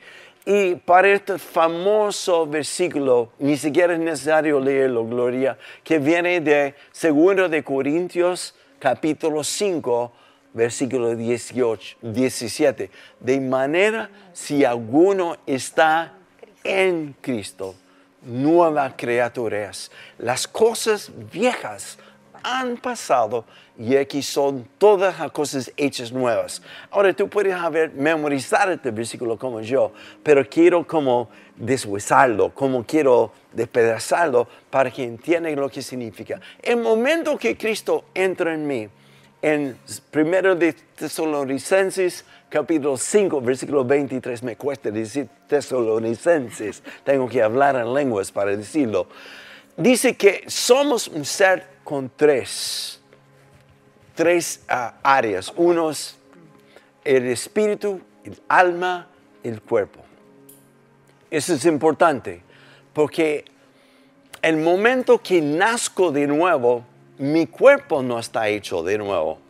Y 0.53 0.75
para 0.75 1.13
este 1.13 1.39
famoso 1.39 2.45
versículo, 2.45 3.31
ni 3.39 3.57
siquiera 3.57 3.93
es 3.93 4.01
necesario 4.01 4.59
leerlo, 4.59 5.07
Gloria, 5.07 5.57
que 5.85 6.01
viene 6.01 6.41
de 6.41 6.75
2 7.01 7.49
de 7.49 7.63
Corintios 7.63 8.57
capítulo 8.81 9.45
5, 9.45 10.13
versículo 10.53 11.15
18, 11.15 11.99
17. 12.03 12.91
De 13.21 13.41
manera, 13.41 14.11
si 14.33 14.65
alguno 14.65 15.37
está 15.47 16.15
en 16.65 17.15
Cristo, 17.21 17.77
nueva 18.23 18.97
criatura 18.97 19.71
es. 19.71 19.93
Las 20.19 20.49
cosas 20.49 21.13
viejas 21.31 21.97
han 22.43 22.77
pasado 22.77 23.45
y 23.79 23.97
aquí 23.97 24.23
son 24.23 24.69
todas 24.79 25.19
las 25.19 25.31
cosas 25.33 25.73
hechas 25.77 26.13
nuevas. 26.13 26.63
Ahora 26.91 27.13
tú 27.13 27.29
puedes 27.29 27.55
haber 27.55 27.93
memorizado 27.93 28.73
este 28.73 28.91
versículo 28.91 29.39
como 29.39 29.61
yo, 29.61 29.93
pero 30.23 30.47
quiero 30.49 30.87
como 30.87 31.29
deshuesarlo, 31.57 32.55
como 32.55 32.85
quiero 32.85 33.33
despedazarlo 33.53 34.49
para 34.71 34.91
que 34.91 35.05
entiendan 35.05 35.57
lo 35.57 35.69
que 35.69 35.83
significa. 35.83 36.41
El 36.63 36.79
momento 36.79 37.39
que 37.39 37.57
Cristo 37.57 38.05
entra 38.15 38.55
en 38.55 38.67
mí, 38.67 38.89
en 39.43 39.79
1 40.13 40.55
de 40.57 40.73
Tesalonicenses 40.73 42.25
capítulo 42.51 42.97
5, 42.97 43.41
versículo 43.41 43.85
23, 43.85 44.43
me 44.43 44.57
cuesta 44.57 44.91
decir 44.91 45.29
tesalonicenses, 45.47 46.83
tengo 47.05 47.29
que 47.29 47.41
hablar 47.41 47.77
en 47.77 47.95
lenguas 47.95 48.33
para 48.33 48.55
decirlo. 48.57 49.07
Dice 49.77 50.17
que 50.17 50.45
somos 50.49 51.07
un 51.09 51.25
ser 51.25 51.65
con 51.91 52.09
tres, 52.15 53.01
tres 54.15 54.63
ah, 54.69 54.95
áreas. 55.03 55.53
Uno 55.57 55.91
es 55.91 56.17
el 57.03 57.27
espíritu, 57.27 58.01
el 58.23 58.41
alma, 58.47 59.09
el 59.43 59.61
cuerpo. 59.61 59.99
Eso 61.33 61.53
es 61.53 61.65
importante, 61.65 62.43
porque 62.93 63.45
el 64.41 64.59
momento 64.59 65.19
que 65.19 65.43
nazco 65.43 66.13
de 66.13 66.29
nuevo, 66.29 66.85
mi 67.19 67.49
cuerpo 67.49 68.05
no 68.05 68.21
está 68.21 68.47
hecho 68.47 68.85
de 68.85 68.97
nuevo. 68.97 69.41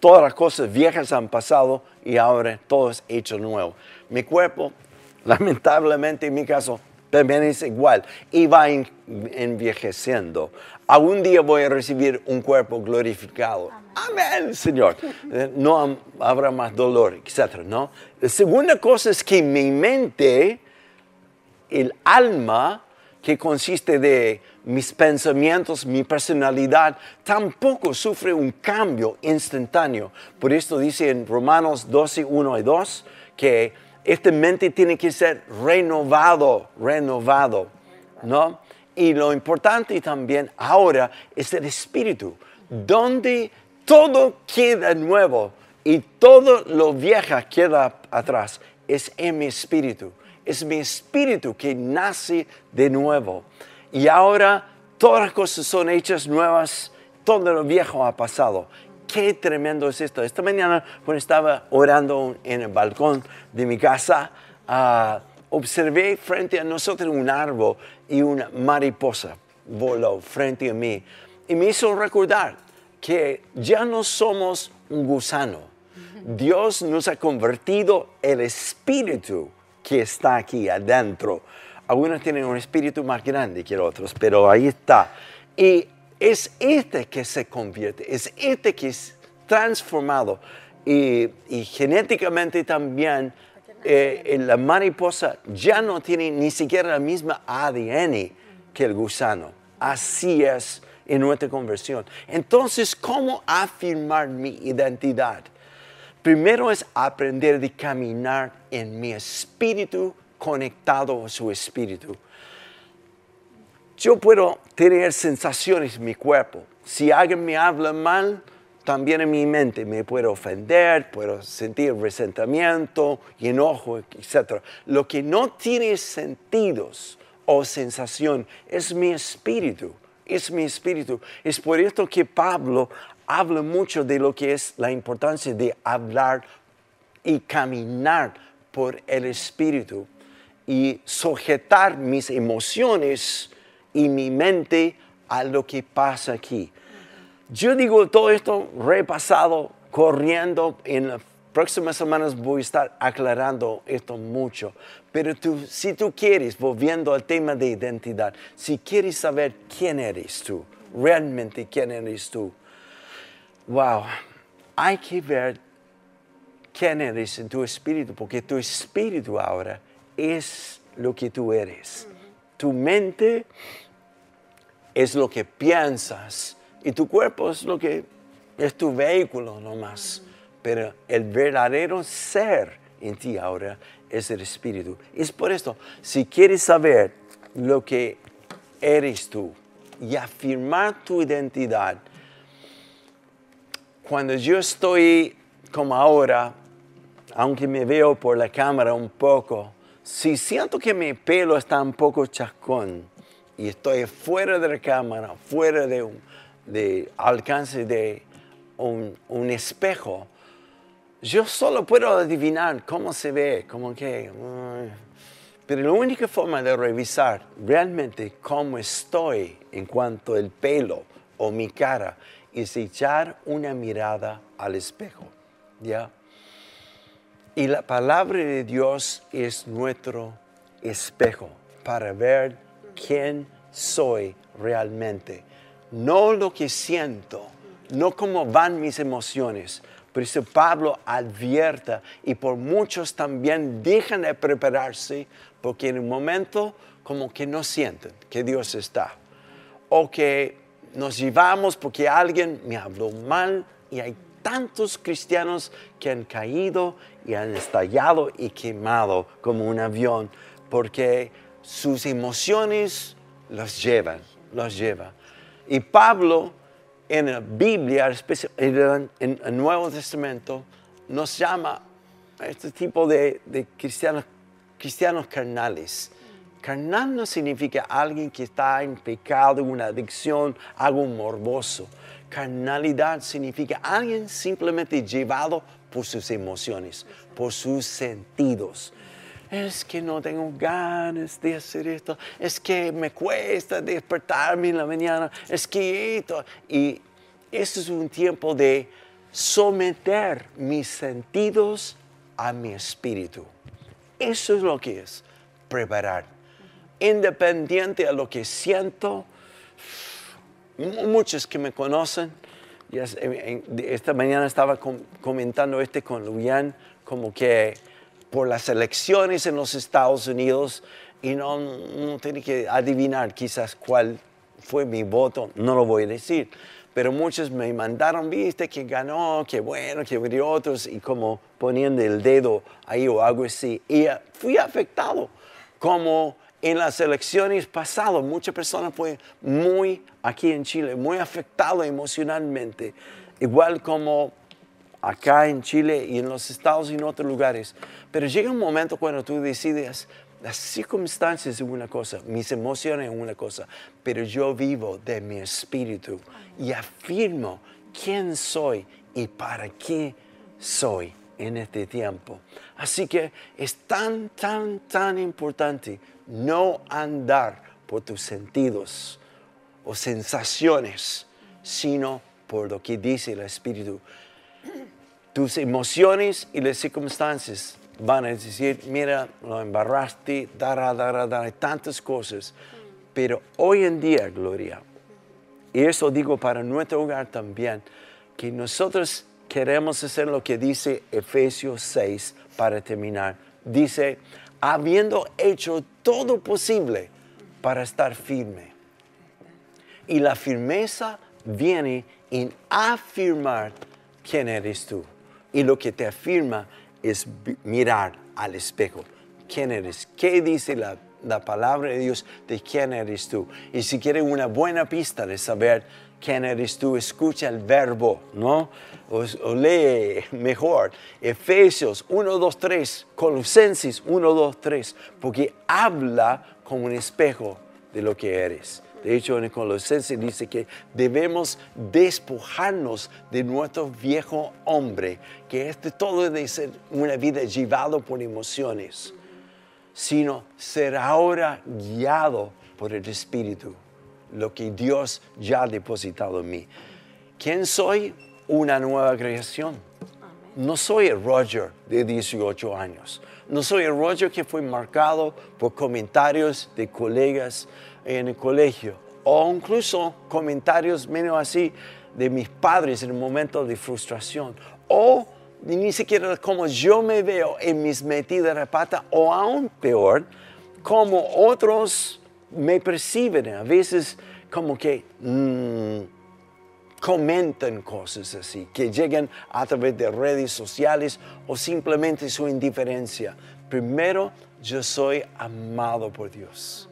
Todas 0.00 0.22
las 0.22 0.34
cosas 0.34 0.70
viejas 0.70 1.10
han 1.12 1.30
pasado 1.30 1.82
y 2.04 2.18
ahora 2.18 2.60
todo 2.66 2.90
es 2.90 3.02
hecho 3.08 3.38
nuevo. 3.38 3.74
Mi 4.10 4.22
cuerpo, 4.22 4.70
lamentablemente 5.24 6.26
en 6.26 6.34
mi 6.34 6.44
caso, 6.44 6.78
también 7.10 7.42
es 7.42 7.62
igual 7.62 8.04
y 8.30 8.46
va 8.46 8.68
envejeciendo. 8.68 10.50
Algún 10.90 11.22
día 11.22 11.40
voy 11.40 11.62
a 11.62 11.68
recibir 11.68 12.20
un 12.26 12.42
cuerpo 12.42 12.82
glorificado. 12.82 13.70
Amén, 13.94 14.52
Señor. 14.56 14.96
Eh, 15.32 15.48
no 15.54 15.96
habrá 16.18 16.50
más 16.50 16.74
dolor, 16.74 17.14
etc. 17.14 17.58
¿no? 17.64 17.92
La 18.20 18.28
segunda 18.28 18.74
cosa 18.74 19.10
es 19.10 19.22
que 19.22 19.40
mi 19.40 19.70
mente, 19.70 20.58
el 21.68 21.94
alma, 22.02 22.82
que 23.22 23.38
consiste 23.38 24.00
de 24.00 24.42
mis 24.64 24.92
pensamientos, 24.92 25.86
mi 25.86 26.02
personalidad, 26.02 26.98
tampoco 27.22 27.94
sufre 27.94 28.34
un 28.34 28.50
cambio 28.50 29.16
instantáneo. 29.22 30.10
Por 30.40 30.52
esto 30.52 30.76
dice 30.76 31.10
en 31.10 31.24
Romanos 31.24 31.88
12, 31.88 32.24
1 32.24 32.58
y 32.58 32.62
2 32.64 33.04
que 33.36 33.72
esta 34.02 34.32
mente 34.32 34.70
tiene 34.70 34.98
que 34.98 35.12
ser 35.12 35.44
renovado, 35.62 36.68
renovado, 36.80 37.68
¿no? 38.24 38.58
Y 38.94 39.14
lo 39.14 39.32
importante 39.32 40.00
también 40.00 40.50
ahora 40.56 41.10
es 41.34 41.52
el 41.54 41.64
espíritu, 41.64 42.34
donde 42.68 43.50
todo 43.84 44.36
queda 44.52 44.94
nuevo 44.94 45.52
y 45.84 45.98
todo 45.98 46.62
lo 46.66 46.92
viejo 46.92 47.36
queda 47.48 48.00
atrás. 48.10 48.60
Es 48.86 49.12
en 49.16 49.38
mi 49.38 49.46
espíritu, 49.46 50.12
es 50.44 50.64
mi 50.64 50.76
espíritu 50.76 51.56
que 51.56 51.74
nace 51.74 52.46
de 52.72 52.90
nuevo. 52.90 53.44
Y 53.92 54.08
ahora 54.08 54.68
todas 54.98 55.22
las 55.22 55.32
cosas 55.32 55.66
son 55.66 55.88
hechas 55.88 56.26
nuevas, 56.26 56.92
todo 57.24 57.52
lo 57.52 57.64
viejo 57.64 58.04
ha 58.04 58.16
pasado 58.16 58.68
qué 59.12 59.34
tremendo 59.34 59.88
es 59.88 60.00
esto. 60.00 60.22
Esta 60.22 60.42
mañana, 60.42 60.84
cuando 61.04 61.18
estaba 61.18 61.64
orando 61.70 62.36
en 62.44 62.62
el 62.62 62.68
balcón 62.68 63.22
de 63.52 63.66
mi 63.66 63.78
casa, 63.78 64.30
ah, 64.68 65.20
observé 65.50 66.16
frente 66.16 66.58
a 66.58 66.64
nosotros 66.64 67.08
un 67.14 67.28
árbol 67.28 67.76
y 68.08 68.22
una 68.22 68.48
mariposa 68.50 69.36
voló 69.66 70.20
frente 70.20 70.70
a 70.70 70.74
mí. 70.74 71.02
Y 71.48 71.54
me 71.54 71.66
hizo 71.66 71.94
recordar 71.94 72.56
que 73.00 73.42
ya 73.54 73.84
no 73.84 74.04
somos 74.04 74.70
un 74.88 75.06
gusano. 75.06 75.70
Dios 76.24 76.82
nos 76.82 77.08
ha 77.08 77.16
convertido 77.16 78.10
el 78.22 78.40
espíritu 78.40 79.50
que 79.82 80.02
está 80.02 80.36
aquí 80.36 80.68
adentro. 80.68 81.42
Algunos 81.88 82.20
tienen 82.20 82.44
un 82.44 82.56
espíritu 82.56 83.02
más 83.02 83.24
grande 83.24 83.64
que 83.64 83.76
otros, 83.78 84.14
pero 84.18 84.50
ahí 84.50 84.68
está. 84.68 85.12
Y 85.56 85.88
es 86.20 86.52
este 86.60 87.06
que 87.06 87.24
se 87.24 87.46
convierte, 87.46 88.14
es 88.14 88.32
este 88.36 88.74
que 88.74 88.88
es 88.88 89.16
transformado. 89.46 90.38
Y, 90.84 91.28
genéticamente 91.64 92.64
también 92.64 93.32
eh, 93.84 94.36
la 94.40 94.56
mariposa 94.56 95.38
ya 95.46 95.80
no 95.80 96.00
tiene 96.00 96.30
ni 96.30 96.50
siquiera 96.50 96.90
la 96.90 96.98
misma 96.98 97.42
ADN 97.46 98.32
que 98.72 98.84
el 98.84 98.94
gusano. 98.94 99.52
Así 99.78 100.44
es 100.44 100.82
en 101.06 101.20
nuestra 101.20 101.48
conversión. 101.48 102.04
Entonces, 102.28 102.94
¿cómo 102.94 103.42
afirmar 103.46 104.28
mi 104.28 104.50
identidad? 104.62 105.42
Primero 106.22 106.70
es 106.70 106.84
aprender 106.94 107.64
a 107.64 107.76
caminar 107.76 108.52
en 108.70 109.00
mi 109.00 109.12
espíritu 109.12 110.14
conectado 110.38 111.24
a 111.24 111.28
su 111.28 111.50
espíritu. 111.50 112.16
Yo 113.96 114.18
puedo 114.18 114.58
tener 114.74 115.12
sensaciones 115.12 115.96
en 115.96 116.04
mi 116.04 116.14
cuerpo. 116.14 116.64
Si 116.84 117.10
alguien 117.10 117.44
me 117.44 117.56
habla 117.56 117.92
mal, 117.92 118.42
también 118.84 119.20
en 119.20 119.30
mi 119.30 119.46
mente 119.46 119.84
me 119.84 120.04
puedo 120.04 120.32
ofender, 120.32 121.10
puedo 121.10 121.42
sentir 121.42 121.94
resentimiento 121.94 123.20
y 123.38 123.48
enojo, 123.48 123.98
etc. 123.98 124.62
Lo 124.86 125.06
que 125.06 125.22
no 125.22 125.50
tiene 125.50 125.96
sentidos 125.96 127.18
o 127.46 127.64
sensación 127.64 128.46
es 128.68 128.94
mi 128.94 129.10
espíritu, 129.10 129.92
es 130.24 130.50
mi 130.50 130.64
espíritu. 130.64 131.20
Es 131.44 131.60
por 131.60 131.80
esto 131.80 132.06
que 132.06 132.24
Pablo 132.24 132.88
habla 133.26 133.62
mucho 133.62 134.04
de 134.04 134.18
lo 134.18 134.34
que 134.34 134.52
es 134.52 134.74
la 134.76 134.90
importancia 134.90 135.54
de 135.54 135.76
hablar 135.84 136.42
y 137.22 137.40
caminar 137.40 138.34
por 138.70 139.00
el 139.06 139.26
espíritu 139.26 140.06
y 140.66 141.00
sujetar 141.04 141.96
mis 141.96 142.30
emociones 142.30 143.50
y 143.92 144.08
mi 144.08 144.30
mente 144.30 144.96
a 145.28 145.44
lo 145.44 145.66
que 145.66 145.82
pasa 145.82 146.32
aquí. 146.32 146.72
Yo 147.52 147.74
digo 147.74 148.08
todo 148.08 148.30
esto 148.30 148.70
repasado, 148.78 149.72
corriendo, 149.90 150.78
en 150.84 151.08
las 151.08 151.20
próximas 151.52 151.96
semanas 151.96 152.36
voy 152.36 152.60
a 152.60 152.62
estar 152.62 152.96
aclarando 153.00 153.82
esto 153.86 154.16
mucho. 154.16 154.72
Pero 155.10 155.34
tú, 155.34 155.58
si 155.66 155.94
tú 155.94 156.12
quieres, 156.14 156.56
volviendo 156.56 157.12
al 157.12 157.24
tema 157.24 157.56
de 157.56 157.66
identidad, 157.66 158.34
si 158.54 158.78
quieres 158.78 159.16
saber 159.16 159.54
quién 159.76 159.98
eres 159.98 160.44
tú, 160.44 160.64
realmente 160.94 161.66
quién 161.68 161.90
eres 161.90 162.30
tú, 162.30 162.52
wow, 163.66 164.04
hay 164.76 164.98
que 164.98 165.20
ver 165.20 165.58
quién 166.72 167.00
eres 167.00 167.36
en 167.40 167.48
tu 167.48 167.64
espíritu, 167.64 168.14
porque 168.14 168.42
tu 168.42 168.58
espíritu 168.58 169.40
ahora 169.40 169.80
es 170.16 170.80
lo 170.96 171.12
que 171.16 171.30
tú 171.30 171.52
eres. 171.52 172.06
Tu 172.56 172.72
mente 172.72 173.44
es 174.94 175.16
lo 175.16 175.28
que 175.28 175.44
piensas 175.44 176.56
y 176.84 176.92
tu 176.92 177.08
cuerpo 177.08 177.50
es 177.50 177.64
lo 177.64 177.78
que 177.78 178.04
es 178.58 178.74
tu 178.74 178.94
vehículo 178.94 179.60
nomás. 179.60 180.22
Pero 180.62 180.92
el 181.08 181.24
verdadero 181.24 182.02
ser 182.02 182.78
en 183.00 183.16
ti 183.16 183.38
ahora 183.38 183.78
es 184.08 184.30
el 184.30 184.40
espíritu. 184.40 184.96
Es 185.14 185.32
por 185.32 185.52
esto, 185.52 185.76
si 186.02 186.26
quieres 186.26 186.62
saber 186.62 187.12
lo 187.54 187.84
que 187.84 188.18
eres 188.80 189.28
tú 189.28 189.52
y 190.00 190.16
afirmar 190.16 191.02
tu 191.04 191.22
identidad, 191.22 191.98
cuando 194.08 194.34
yo 194.34 194.58
estoy 194.58 195.36
como 195.70 195.94
ahora, 195.94 196.52
aunque 197.34 197.68
me 197.68 197.84
veo 197.84 198.14
por 198.14 198.36
la 198.36 198.48
cámara 198.48 198.92
un 198.92 199.08
poco, 199.08 199.72
si 200.02 200.36
siento 200.36 200.78
que 200.78 200.92
mi 200.92 201.14
pelo 201.14 201.56
está 201.56 201.80
un 201.80 201.92
poco 201.92 202.26
chascón 202.26 203.04
y 203.56 203.68
estoy 203.68 204.06
fuera 204.06 204.58
de 204.58 204.68
la 204.68 204.78
cámara, 204.78 205.34
fuera 205.48 205.86
de 205.86 206.02
un, 206.02 206.20
de 206.66 207.10
alcance 207.16 207.84
de 207.84 208.22
un, 208.78 209.50
espejo, 209.50 210.26
yo 211.22 211.44
solo 211.44 211.84
puedo 211.84 212.08
adivinar 212.16 212.84
cómo 212.84 213.12
se 213.12 213.32
ve, 213.32 213.66
como 213.68 213.94
que... 213.94 214.30
pero 215.66 215.82
la 215.82 215.92
única 215.92 216.26
forma 216.26 216.62
de 216.62 216.76
revisar 216.76 217.42
realmente 217.64 218.34
cómo 218.40 218.78
estoy 218.78 219.58
en 219.70 219.86
cuanto 219.86 220.34
al 220.34 220.50
pelo 220.50 221.04
o 221.36 221.50
mi 221.50 221.68
cara 221.68 222.16
es 222.52 222.76
echar 222.76 223.38
una 223.46 223.74
mirada 223.74 224.40
al 224.58 224.74
espejo. 224.74 225.24
¿Ya? 225.80 226.10
Y 227.54 227.66
la 227.66 227.82
palabra 227.82 228.38
de 228.38 228.64
Dios 228.64 229.22
es 229.32 229.66
nuestro 229.66 230.34
espejo 230.82 231.50
para 231.84 232.12
ver 232.12 232.56
quién 232.94 233.46
soy 233.70 234.34
realmente 234.58 235.42
no 235.92 236.32
lo 236.32 236.52
que 236.52 236.68
siento, 236.68 237.46
no 237.90 238.12
cómo 238.12 238.46
van 238.46 238.80
mis 238.80 238.98
emociones. 238.98 239.82
Por 240.12 240.22
eso 240.22 240.42
Pablo 240.42 240.98
advierta 241.04 242.02
y 242.24 242.34
por 242.34 242.56
muchos 242.56 243.14
también 243.14 243.82
dejan 243.82 244.22
de 244.22 244.34
prepararse 244.34 245.26
porque 245.60 245.88
en 245.88 245.98
un 245.98 246.08
momento 246.08 246.74
como 247.02 247.32
que 247.32 247.46
no 247.46 247.62
sienten 247.62 248.12
que 248.28 248.42
Dios 248.42 248.74
está. 248.74 249.14
O 249.88 250.10
que 250.10 250.56
nos 250.94 251.16
llevamos 251.16 251.76
porque 251.76 252.08
alguien 252.08 252.60
me 252.66 252.76
habló 252.76 253.10
mal 253.10 253.64
y 253.90 254.00
hay 254.00 254.16
tantos 254.42 254.98
cristianos 254.98 255.70
que 255.98 256.10
han 256.10 256.24
caído 256.24 256.96
y 257.26 257.34
han 257.34 257.54
estallado 257.54 258.30
y 258.36 258.50
quemado 258.50 259.26
como 259.40 259.66
un 259.66 259.78
avión 259.78 260.30
porque 260.68 261.30
sus 261.62 262.06
emociones 262.06 263.16
los 263.48 263.82
llevan, 263.82 264.20
los 264.52 264.76
llevan. 264.76 265.12
Y 265.70 265.78
Pablo 265.78 266.52
en 267.08 267.30
la 267.30 267.38
Biblia, 267.38 268.10
en 268.58 269.10
el 269.20 269.56
Nuevo 269.56 269.88
Testamento, 269.88 270.64
nos 271.06 271.38
llama 271.38 271.80
a 272.40 272.46
este 272.48 272.72
tipo 272.72 273.06
de, 273.06 273.40
cristianos, 273.76 274.24
cristianos 274.76 275.28
carnales. 275.28 276.10
Carnal 276.60 277.14
no 277.14 277.24
significa 277.24 277.86
alguien 277.88 278.32
que 278.32 278.42
está 278.42 278.82
en 278.82 278.96
pecado, 278.96 279.62
una 279.62 279.86
adicción, 279.86 280.58
algo 280.74 281.04
morboso. 281.04 281.86
Carnalidad 282.28 283.20
significa 283.20 283.78
alguien 283.80 284.28
simplemente 284.28 285.06
llevado 285.06 285.62
por 285.92 286.04
sus 286.04 286.32
emociones, 286.32 287.06
por 287.36 287.52
sus 287.52 287.86
sentidos. 287.86 288.92
Es 289.50 289.84
que 289.84 290.00
no 290.00 290.22
tengo 290.22 290.52
ganas 290.56 291.40
de 291.40 291.56
hacer 291.56 291.88
esto, 291.88 292.16
es 292.38 292.60
que 292.60 292.92
me 292.92 293.10
cuesta 293.10 293.80
despertarme 293.80 294.68
en 294.68 294.76
la 294.76 294.86
mañana, 294.86 295.30
es 295.48 295.66
que 295.66 296.18
esto. 296.18 296.44
Y 296.68 297.00
este 297.50 297.80
es 297.80 297.88
un 297.88 298.08
tiempo 298.08 298.54
de 298.54 298.88
someter 299.32 300.46
mis 300.56 300.86
sentidos 300.86 301.96
a 302.36 302.52
mi 302.52 302.72
espíritu. 302.72 303.44
Eso 304.18 304.54
es 304.54 304.62
lo 304.62 304.78
que 304.78 305.00
es 305.00 305.24
preparar. 305.68 306.24
Independiente 307.00 308.06
a 308.06 308.12
lo 308.12 308.28
que 308.28 308.44
siento, 308.44 309.24
muchos 311.06 311.46
que 311.46 311.58
me 311.58 311.72
conocen, 311.72 312.30
esta 312.92 314.12
mañana 314.12 314.46
estaba 314.46 314.78
comentando 315.20 315.80
este 315.80 316.02
con 316.02 316.24
Luyan, 316.24 316.74
como 317.04 317.32
que 317.32 317.74
por 318.30 318.48
las 318.48 318.68
elecciones 318.68 319.46
en 319.46 319.56
los 319.56 319.74
Estados 319.74 320.26
Unidos, 320.26 320.82
y 321.22 321.34
no, 321.34 321.58
no 321.58 322.18
tiene 322.18 322.42
que 322.42 322.68
adivinar 322.68 323.34
quizás 323.34 323.74
cuál 323.74 324.18
fue 324.58 324.84
mi 324.84 325.02
voto, 325.02 325.50
no 325.54 325.74
lo 325.74 325.84
voy 325.84 326.04
a 326.04 326.06
decir, 326.06 326.48
pero 326.94 327.12
muchos 327.12 327.50
me 327.50 327.72
mandaron, 327.72 328.30
viste, 328.30 328.68
que 328.68 328.84
ganó, 328.84 329.44
que 329.48 329.60
bueno, 329.60 330.04
que 330.04 330.18
hubo 330.18 330.46
otros, 330.46 330.86
y 330.86 330.98
como 330.98 331.40
poniendo 331.58 332.02
el 332.02 332.22
dedo 332.22 332.62
ahí 332.86 333.06
o 333.06 333.22
algo 333.22 333.44
así. 333.44 333.80
Y 333.88 334.06
fui 334.32 334.56
afectado, 334.56 335.28
como 335.78 336.36
en 336.62 336.78
las 336.78 337.00
elecciones 337.00 337.66
pasadas, 337.66 338.22
muchas 338.22 338.54
personas 338.54 338.92
fue 338.94 339.18
muy, 339.40 340.04
aquí 340.22 340.52
en 340.52 340.64
Chile, 340.64 340.96
muy 340.96 341.18
afectado 341.18 341.84
emocionalmente, 341.84 342.92
igual 343.38 343.82
como 343.82 344.32
acá 345.02 345.46
en 345.48 345.62
Chile 345.62 346.06
y 346.06 346.18
en 346.18 346.28
los 346.28 346.50
Estados 346.50 346.90
y 346.90 346.94
en 346.94 347.04
otros 347.04 347.26
lugares. 347.26 347.74
Pero 348.10 348.26
llega 348.26 348.50
un 348.50 348.58
momento 348.58 348.96
cuando 348.96 349.24
tú 349.24 349.40
decides, 349.40 350.08
las 350.42 350.56
circunstancias 350.56 351.56
es 351.56 351.60
una 351.60 351.88
cosa, 351.88 352.20
mis 352.26 352.50
emociones 352.52 353.10
es 353.10 353.16
una 353.16 353.34
cosa, 353.34 353.68
pero 354.02 354.22
yo 354.22 354.54
vivo 354.54 354.98
de 354.98 355.20
mi 355.20 355.36
espíritu 355.38 356.18
y 356.58 356.72
afirmo 356.72 357.60
quién 357.92 358.36
soy 358.36 358.86
y 359.14 359.26
para 359.26 359.68
qué 359.68 360.14
soy 360.58 361.12
en 361.36 361.56
este 361.56 361.86
tiempo. 361.86 362.40
Así 362.76 363.06
que 363.06 363.32
es 363.56 363.74
tan, 363.86 364.30
tan, 364.30 364.80
tan 364.80 365.18
importante 365.18 366.00
no 366.26 366.82
andar 366.88 367.62
por 367.86 368.02
tus 368.02 368.22
sentidos 368.22 369.18
o 369.84 369.94
sensaciones, 369.94 371.26
sino 371.62 372.20
por 372.46 372.70
lo 372.70 372.82
que 372.82 372.98
dice 372.98 373.32
el 373.32 373.40
Espíritu. 373.40 374.00
Tus 375.32 375.58
emociones 375.58 376.48
y 376.52 376.60
las 376.60 376.78
circunstancias 376.78 377.76
van 378.00 378.24
a 378.24 378.28
decir, 378.28 378.80
mira, 378.86 379.28
lo 379.42 379.60
embarraste, 379.60 380.48
dará, 380.58 380.92
dará, 380.94 381.26
dará, 381.26 381.50
tantas 381.52 382.00
cosas. 382.00 382.54
Pero 383.14 383.42
hoy 383.56 383.84
en 383.84 384.00
día, 384.00 384.28
Gloria, 384.30 384.80
y 385.72 385.82
eso 385.82 386.10
digo 386.10 386.36
para 386.36 386.62
nuestro 386.62 387.02
hogar 387.02 387.26
también, 387.26 387.82
que 388.36 388.50
nosotros 388.50 389.24
queremos 389.48 390.02
hacer 390.02 390.28
lo 390.28 390.42
que 390.42 390.56
dice 390.58 391.02
Efesios 391.12 391.82
6 391.82 392.34
para 392.56 392.80
terminar. 392.80 393.36
Dice, 393.64 394.18
habiendo 394.60 395.28
hecho 395.36 395.84
todo 396.02 396.40
posible 396.40 397.10
para 397.60 397.82
estar 397.82 398.14
firme. 398.14 398.72
Y 400.06 400.18
la 400.20 400.34
firmeza 400.34 401.18
viene 401.44 402.04
en 402.30 402.52
afirmar 402.68 403.72
quién 404.28 404.48
eres 404.48 404.86
tú. 404.86 405.04
Y 405.52 405.62
lo 405.62 405.78
que 405.78 405.92
te 405.92 406.06
afirma 406.06 406.66
es 407.02 407.26
mirar 407.64 408.12
al 408.36 408.54
espejo. 408.54 409.04
¿Quién 409.52 409.72
eres? 409.72 410.08
¿Qué 410.16 410.42
dice 410.42 410.76
la, 410.76 410.96
palabra 411.44 411.90
de 411.90 411.98
Dios 411.98 412.24
de 412.46 412.60
quién 412.60 412.92
eres 412.92 413.28
tú? 413.28 413.48
Y 413.72 413.82
si 413.82 413.98
quieres 413.98 414.22
una 414.22 414.46
buena 414.46 414.88
pista 414.88 415.26
de 415.26 415.38
saber 415.38 415.84
quién 416.20 416.44
eres 416.44 416.78
tú, 416.78 416.96
escucha 416.96 417.48
el 417.48 417.58
verbo, 417.58 418.20
¿no? 418.32 418.70
O, 419.10 419.24
lee 419.54 420.24
mejor 420.30 420.92
Efesios 421.20 422.04
1, 422.08 422.38
2, 422.38 422.58
3, 422.58 423.06
Colosenses 423.16 424.02
1, 424.06 424.32
2, 424.32 424.60
3, 424.60 424.96
porque 425.20 425.52
habla 425.66 426.58
como 426.62 426.86
un 426.86 426.92
espejo 426.92 427.58
de 427.92 428.02
lo 428.02 428.16
que 428.16 428.38
eres. 428.38 428.82
De 429.02 429.16
hecho, 429.16 429.38
en 429.38 429.44
el 429.44 429.50
Colosenses 429.50 430.20
dice 430.20 430.46
que 430.46 430.66
debemos 430.92 431.58
despojarnos 431.74 433.10
de 433.30 433.42
nuestro 433.42 433.88
viejo 433.90 434.52
hombre, 434.64 435.18
que 435.48 435.68
este 435.70 435.90
todo 435.90 436.22
debe 436.22 436.46
ser 436.46 436.70
una 436.90 437.16
vida 437.16 437.42
llevada 437.44 437.98
por 437.98 438.22
emociones, 438.22 439.14
sino 439.94 440.44
ser 440.56 440.96
ahora 440.96 441.62
guiado 441.64 442.52
por 442.76 442.92
el 442.92 443.06
Espíritu, 443.08 443.74
lo 444.32 444.52
que 444.52 444.70
Dios 444.70 445.22
ya 445.38 445.62
ha 445.62 445.66
depositado 445.66 446.40
en 446.40 446.50
mí. 446.50 446.68
¿Quién 447.38 447.64
soy? 447.64 448.14
Una 448.48 448.78
nueva 448.78 449.16
creación. 449.16 449.76
No 450.56 450.76
soy 450.76 451.06
el 451.06 451.22
Roger 451.22 451.70
de 451.88 452.04
18 452.04 452.76
años. 452.76 453.22
No 453.48 453.62
soy 453.62 453.84
el 453.84 453.96
Roger 453.96 454.30
que 454.30 454.44
fue 454.44 454.60
marcado 454.62 455.34
por 455.58 455.74
comentarios 455.74 456.70
de 456.76 456.88
colegas 456.88 457.66
en 458.04 458.28
el 458.28 458.36
colegio. 458.36 458.94
O 459.24 459.52
incluso 459.54 460.14
comentarios 460.28 461.06
menos 461.06 461.36
así 461.38 461.72
de 462.16 462.30
mis 462.30 462.48
padres 462.48 463.02
en 463.02 463.12
un 463.12 463.20
momento 463.20 463.64
de 463.64 463.76
frustración. 463.76 464.54
O 464.88 465.26
ni 465.62 465.92
siquiera 465.92 466.36
como 466.36 466.66
yo 466.66 467.02
me 467.02 467.22
veo 467.22 467.56
en 467.60 467.82
mis 467.82 468.02
metidas 468.02 468.56
de 468.56 468.66
pata 468.66 469.04
o 469.10 469.32
aún 469.32 469.68
peor 469.68 470.24
como 470.82 471.22
otros 471.36 472.20
me 472.50 472.80
perciben 472.80 473.54
a 473.54 473.62
veces 473.62 474.16
como 474.50 474.76
que 474.76 475.04
mm, 475.20 476.00
comentan 476.98 477.82
cosas 477.82 478.34
así 478.34 478.68
que 478.72 478.90
llegan 478.90 479.28
a 479.50 479.66
través 479.66 479.96
de 479.98 480.10
redes 480.10 480.50
sociales 480.50 481.20
o 481.46 481.56
simplemente 481.56 482.30
su 482.30 482.48
indiferencia. 482.48 483.36
Primero 483.68 484.32
yo 484.62 484.82
soy 484.82 485.22
amado 485.38 486.10
por 486.10 486.30
Dios 486.30 486.89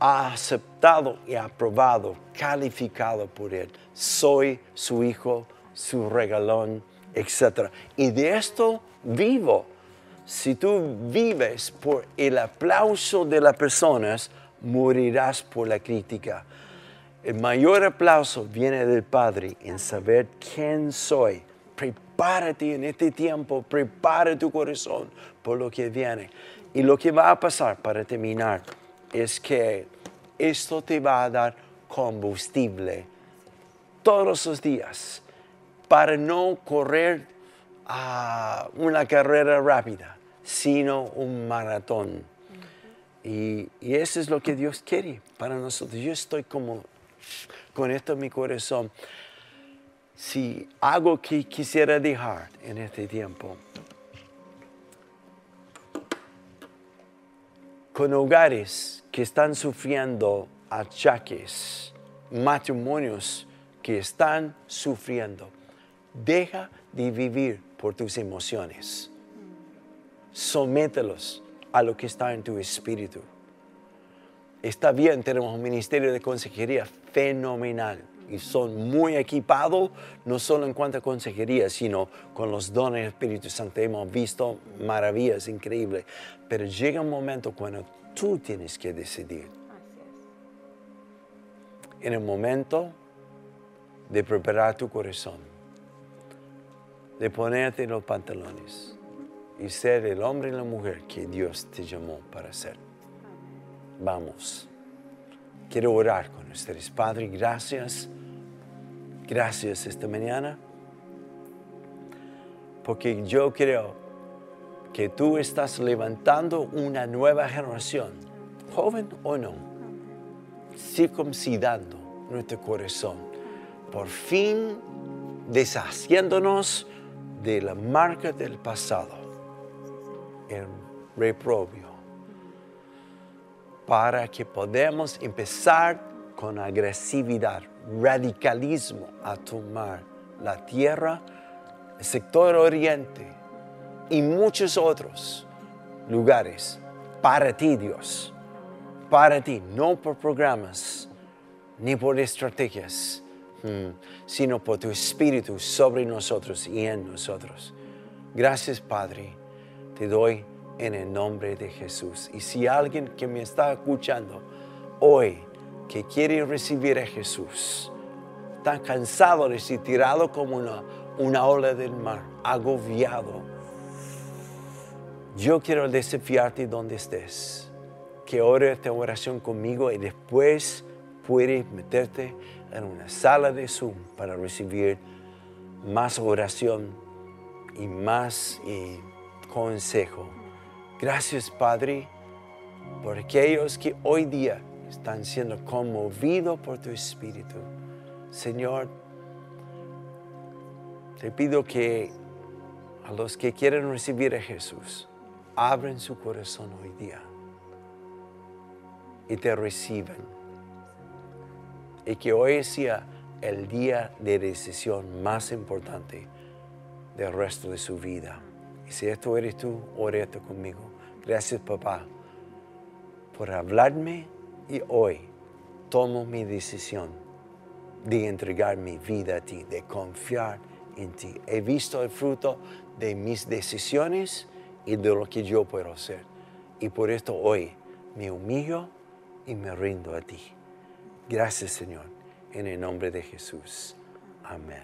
aceptado 0.00 1.18
y 1.26 1.34
aprobado, 1.34 2.16
calificado 2.32 3.26
por 3.26 3.52
Él. 3.52 3.70
Soy 3.92 4.60
su 4.74 5.02
hijo, 5.02 5.46
su 5.72 6.08
regalón, 6.08 6.82
etc. 7.14 7.70
Y 7.96 8.10
de 8.10 8.36
esto 8.36 8.80
vivo. 9.02 9.66
Si 10.24 10.54
tú 10.54 10.96
vives 11.10 11.70
por 11.70 12.04
el 12.16 12.38
aplauso 12.38 13.24
de 13.24 13.40
las 13.40 13.56
personas, 13.56 14.30
morirás 14.60 15.42
por 15.42 15.66
la 15.66 15.78
crítica. 15.78 16.44
El 17.24 17.40
mayor 17.40 17.84
aplauso 17.84 18.44
viene 18.44 18.84
del 18.86 19.02
Padre 19.02 19.56
en 19.62 19.78
saber 19.78 20.26
quién 20.54 20.92
soy. 20.92 21.42
Prepárate 21.74 22.74
en 22.74 22.84
este 22.84 23.10
tiempo, 23.10 23.62
prepara 23.62 24.38
tu 24.38 24.50
corazón 24.50 25.08
por 25.42 25.58
lo 25.58 25.70
que 25.70 25.88
viene. 25.88 26.30
Y 26.74 26.82
lo 26.82 26.98
que 26.98 27.10
va 27.10 27.30
a 27.30 27.40
pasar 27.40 27.78
para 27.78 28.04
terminar 28.04 28.62
es 29.12 29.40
que 29.40 29.86
esto 30.38 30.82
te 30.82 31.00
va 31.00 31.24
a 31.24 31.30
dar 31.30 31.56
combustible 31.88 33.06
todos 34.02 34.46
los 34.46 34.62
días 34.62 35.22
para 35.88 36.16
no 36.16 36.58
correr 36.64 37.26
a 37.86 38.68
una 38.76 39.06
carrera 39.06 39.60
rápida, 39.60 40.16
sino 40.44 41.04
un 41.04 41.48
maratón. 41.48 42.22
Y, 43.24 43.68
eso 43.80 44.20
es 44.20 44.30
lo 44.30 44.40
que 44.40 44.54
Dios 44.54 44.82
quiere 44.84 45.20
para 45.36 45.56
nosotros. 45.56 46.00
Yo 46.00 46.12
estoy 46.12 46.44
como 46.44 46.84
con 47.74 47.90
esto 47.90 48.12
en 48.12 48.20
mi 48.20 48.30
corazón. 48.30 48.90
Si 50.14 50.68
algo 50.80 51.20
que 51.20 51.44
quisiera 51.44 51.98
dejar 51.98 52.48
en 52.62 52.78
este 52.78 53.06
tiempo, 53.06 53.56
con 57.98 58.14
hogares 58.14 59.02
que 59.10 59.22
están 59.22 59.56
sufriendo 59.56 60.46
achaques, 60.70 61.92
matrimonios 62.30 63.44
que 63.82 63.98
están 63.98 64.54
sufriendo. 64.68 65.48
Deja 66.14 66.70
de 66.92 67.10
vivir 67.10 67.60
por 67.76 67.96
tus 67.96 68.16
emociones. 68.16 69.10
Somételos 70.30 71.42
a 71.72 71.82
lo 71.82 71.96
que 71.96 72.06
está 72.06 72.34
en 72.34 72.44
tu 72.44 72.56
espíritu. 72.58 73.20
Está 74.62 74.92
bien, 74.92 75.24
tenemos 75.24 75.52
un 75.52 75.60
ministerio 75.60 76.12
de 76.12 76.20
consejería 76.20 76.86
fenomenal 77.12 78.04
y 78.28 78.38
son 78.38 78.88
muy 78.90 79.16
equipados, 79.16 79.90
no 80.24 80.38
solo 80.38 80.66
en 80.66 80.74
cuanto 80.74 80.98
a 80.98 81.00
consejería, 81.00 81.70
sino 81.70 82.08
con 82.34 82.50
los 82.50 82.72
dones 82.72 83.02
del 83.02 83.08
Espíritu 83.08 83.50
Santo. 83.50 83.80
Hemos 83.80 84.10
visto 84.10 84.58
maravillas 84.80 85.48
increíbles, 85.48 86.04
pero 86.48 86.64
llega 86.66 87.00
un 87.00 87.10
momento 87.10 87.52
cuando 87.52 87.84
tú 88.14 88.38
tienes 88.38 88.78
que 88.78 88.92
decidir. 88.92 89.48
En 92.00 92.12
el 92.12 92.20
momento 92.20 92.90
de 94.08 94.24
preparar 94.24 94.76
tu 94.76 94.88
corazón, 94.88 95.38
de 97.18 97.30
ponerte 97.30 97.86
los 97.86 98.04
pantalones 98.04 98.96
y 99.58 99.68
ser 99.68 100.06
el 100.06 100.22
hombre 100.22 100.50
y 100.50 100.52
la 100.52 100.64
mujer 100.64 101.02
que 101.08 101.26
Dios 101.26 101.66
te 101.66 101.84
llamó 101.84 102.20
para 102.30 102.52
ser. 102.52 102.76
Vamos. 104.00 104.68
Quiero 105.68 105.92
orar 105.92 106.30
con 106.30 106.50
ustedes. 106.50 106.88
Padre, 106.90 107.26
gracias. 107.28 108.08
Gracias 109.28 109.86
esta 109.86 110.08
mañana. 110.08 110.58
Porque 112.82 113.26
yo 113.26 113.52
creo 113.52 113.94
que 114.94 115.10
tú 115.10 115.36
estás 115.36 115.78
levantando 115.78 116.62
una 116.62 117.06
nueva 117.06 117.46
generación, 117.46 118.12
joven 118.74 119.06
o 119.22 119.36
no, 119.36 119.52
circuncidando 120.74 121.98
nuestro 122.30 122.58
corazón. 122.58 123.18
Por 123.92 124.06
fin 124.06 124.78
deshaciéndonos 125.50 126.86
de 127.42 127.60
la 127.60 127.74
marca 127.74 128.32
del 128.32 128.56
pasado, 128.56 129.14
el 130.48 130.64
reprobio, 131.18 131.88
para 133.86 134.26
que 134.26 134.46
podamos 134.46 135.18
empezar 135.20 136.17
con 136.38 136.56
agresividad, 136.60 137.64
radicalismo 138.00 139.08
a 139.24 139.36
tomar 139.36 140.04
la 140.40 140.64
tierra, 140.64 141.20
el 141.98 142.04
sector 142.04 142.54
oriente 142.54 143.26
y 144.08 144.22
muchos 144.22 144.76
otros 144.76 145.48
lugares 146.08 146.78
para 147.20 147.56
ti, 147.56 147.76
Dios, 147.76 148.32
para 149.10 149.40
ti, 149.40 149.60
no 149.74 149.96
por 149.96 150.14
programas 150.14 151.08
ni 151.76 151.96
por 151.96 152.20
estrategias, 152.20 153.20
mm, 153.64 153.88
sino 154.24 154.62
por 154.62 154.78
tu 154.78 154.90
espíritu 154.90 155.58
sobre 155.58 156.06
nosotros 156.06 156.68
y 156.68 156.86
en 156.86 157.10
nosotros. 157.10 157.74
Gracias, 158.32 158.80
Padre, 158.80 159.34
te 159.98 160.06
doy 160.06 160.44
en 160.78 160.94
el 160.94 161.12
nombre 161.12 161.56
de 161.56 161.68
Jesús. 161.68 162.30
Y 162.32 162.38
si 162.38 162.68
alguien 162.68 163.08
que 163.16 163.26
me 163.26 163.42
está 163.42 163.72
escuchando 163.72 164.40
hoy, 165.00 165.47
que 165.88 166.04
quiere 166.04 166.44
recibir 166.44 166.98
a 166.98 167.06
Jesús, 167.06 167.90
tan 168.62 168.80
cansado 168.80 169.48
de 169.48 169.58
ser 169.58 169.78
tirado 169.78 170.30
como 170.30 170.56
una, 170.56 170.82
una 171.18 171.44
ola 171.46 171.74
del 171.74 171.92
mar, 171.92 172.22
agobiado, 172.44 173.42
yo 175.36 175.60
quiero 175.60 175.88
desafiarte 175.88 176.66
donde 176.66 176.96
estés, 176.96 177.70
que 178.26 178.42
ore 178.42 178.72
esta 178.72 178.90
oración 178.90 179.38
conmigo 179.38 179.92
y 179.92 179.98
después 179.98 180.84
puedes 181.26 181.64
meterte 181.70 182.34
en 182.72 182.82
una 182.82 183.08
sala 183.08 183.52
de 183.52 183.68
Zoom 183.68 183.94
para 184.16 184.34
recibir 184.34 184.98
más 185.86 186.18
oración 186.18 186.88
y 187.78 187.86
más 187.86 188.60
eh, 188.66 188.98
consejo. 189.52 190.28
Gracias, 191.00 191.50
Padre, 191.50 192.08
por 193.04 193.16
aquellos 193.16 193.78
que 193.78 193.94
hoy 194.02 194.24
día 194.24 194.60
están 194.88 195.24
siendo 195.24 195.64
conmovidos 195.64 196.58
por 196.60 196.78
tu 196.78 196.90
Espíritu. 196.90 197.56
Señor, 198.30 198.88
te 201.20 201.30
pido 201.30 201.64
que 201.64 202.10
a 203.04 203.12
los 203.12 203.36
que 203.36 203.52
quieren 203.52 203.90
recibir 203.90 204.34
a 204.34 204.40
Jesús, 204.40 205.08
abren 205.56 205.98
su 205.98 206.18
corazón 206.18 206.70
hoy 206.80 206.90
día 206.98 207.20
y 209.28 209.36
te 209.36 209.54
reciban. 209.56 210.16
Y 212.06 212.16
que 212.16 212.32
hoy 212.32 212.64
sea 212.64 213.06
el 213.40 213.68
día 213.68 214.12
de 214.18 214.38
decisión 214.38 215.22
más 215.22 215.52
importante 215.52 216.26
del 217.16 217.32
resto 217.32 217.70
de 217.70 217.78
su 217.78 217.98
vida. 217.98 218.40
Y 218.86 218.92
si 218.92 219.06
esto 219.08 219.36
eres 219.36 219.56
tú, 219.56 219.80
ore 219.96 220.22
esto 220.22 220.40
conmigo. 220.40 220.80
Gracias, 221.26 221.60
papá, 221.60 222.06
por 223.36 223.50
hablarme 223.50 224.26
y 224.68 224.82
hoy 224.88 225.20
tomo 225.88 226.24
mi 226.24 226.44
decisión 226.44 227.10
de 228.04 228.28
entregar 228.28 228.76
mi 228.76 228.98
vida 228.98 229.36
a 229.36 229.40
ti, 229.40 229.64
de 229.64 229.82
confiar 229.82 230.58
en 230.96 231.12
ti. 231.12 231.34
He 231.46 231.60
visto 231.60 232.02
el 232.02 232.10
fruto 232.10 232.58
de 232.98 233.14
mis 233.14 233.48
decisiones 233.48 234.48
y 234.84 234.96
de 234.96 235.08
lo 235.10 235.26
que 235.26 235.42
yo 235.42 235.64
puedo 235.64 235.92
hacer. 235.92 236.20
Y 236.80 236.88
por 236.88 237.10
esto 237.10 237.34
hoy 237.34 237.72
me 238.16 238.30
humillo 238.30 238.88
y 239.46 239.54
me 239.54 239.74
rindo 239.74 240.14
a 240.14 240.20
ti. 240.20 240.38
Gracias 241.28 241.72
Señor, 241.72 242.04
en 242.52 242.66
el 242.66 242.80
nombre 242.80 243.10
de 243.10 243.22
Jesús. 243.22 243.96
Amén. 244.44 244.82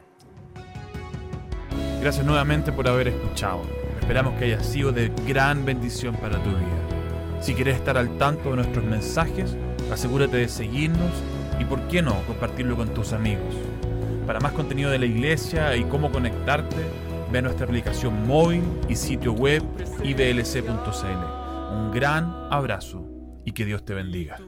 Gracias 2.01 2.26
nuevamente 2.26 2.70
por 2.72 2.87
haber 2.87 3.09
escuchado. 3.09 3.62
Esperamos 4.01 4.39
que 4.39 4.45
haya 4.45 4.62
sido 4.62 4.93
de 4.93 5.11
gran 5.26 5.64
bendición 5.64 6.14
para 6.16 6.43
tu 6.43 6.51
vida. 6.51 7.41
Si 7.41 7.55
quieres 7.55 7.76
estar 7.76 7.97
al 7.97 8.18
tanto 8.18 8.51
de 8.51 8.57
nuestros 8.57 8.85
mensajes, 8.85 9.57
asegúrate 9.93 10.37
de 10.37 10.49
seguirnos 10.49 11.12
y, 11.61 11.64
por 11.64 11.80
qué 11.89 12.03
no, 12.03 12.14
compartirlo 12.26 12.76
con 12.76 12.93
tus 12.95 13.12
amigos. 13.12 13.55
Para 14.26 14.41
más 14.41 14.53
contenido 14.53 14.91
de 14.91 14.99
la 14.99 15.07
iglesia 15.07 15.76
y 15.76 15.85
cómo 15.85 16.11
conectarte, 16.11 16.76
ve 17.30 17.43
nuestra 17.43 17.66
aplicación 17.66 18.26
móvil 18.26 18.62
y 18.89 18.97
sitio 18.97 19.32
web 19.32 19.62
iblc.cl. 20.03 21.76
Un 21.76 21.91
gran 21.93 22.32
abrazo 22.51 23.05
y 23.45 23.53
que 23.53 23.64
Dios 23.64 23.85
te 23.85 23.95
bendiga. 23.95 24.39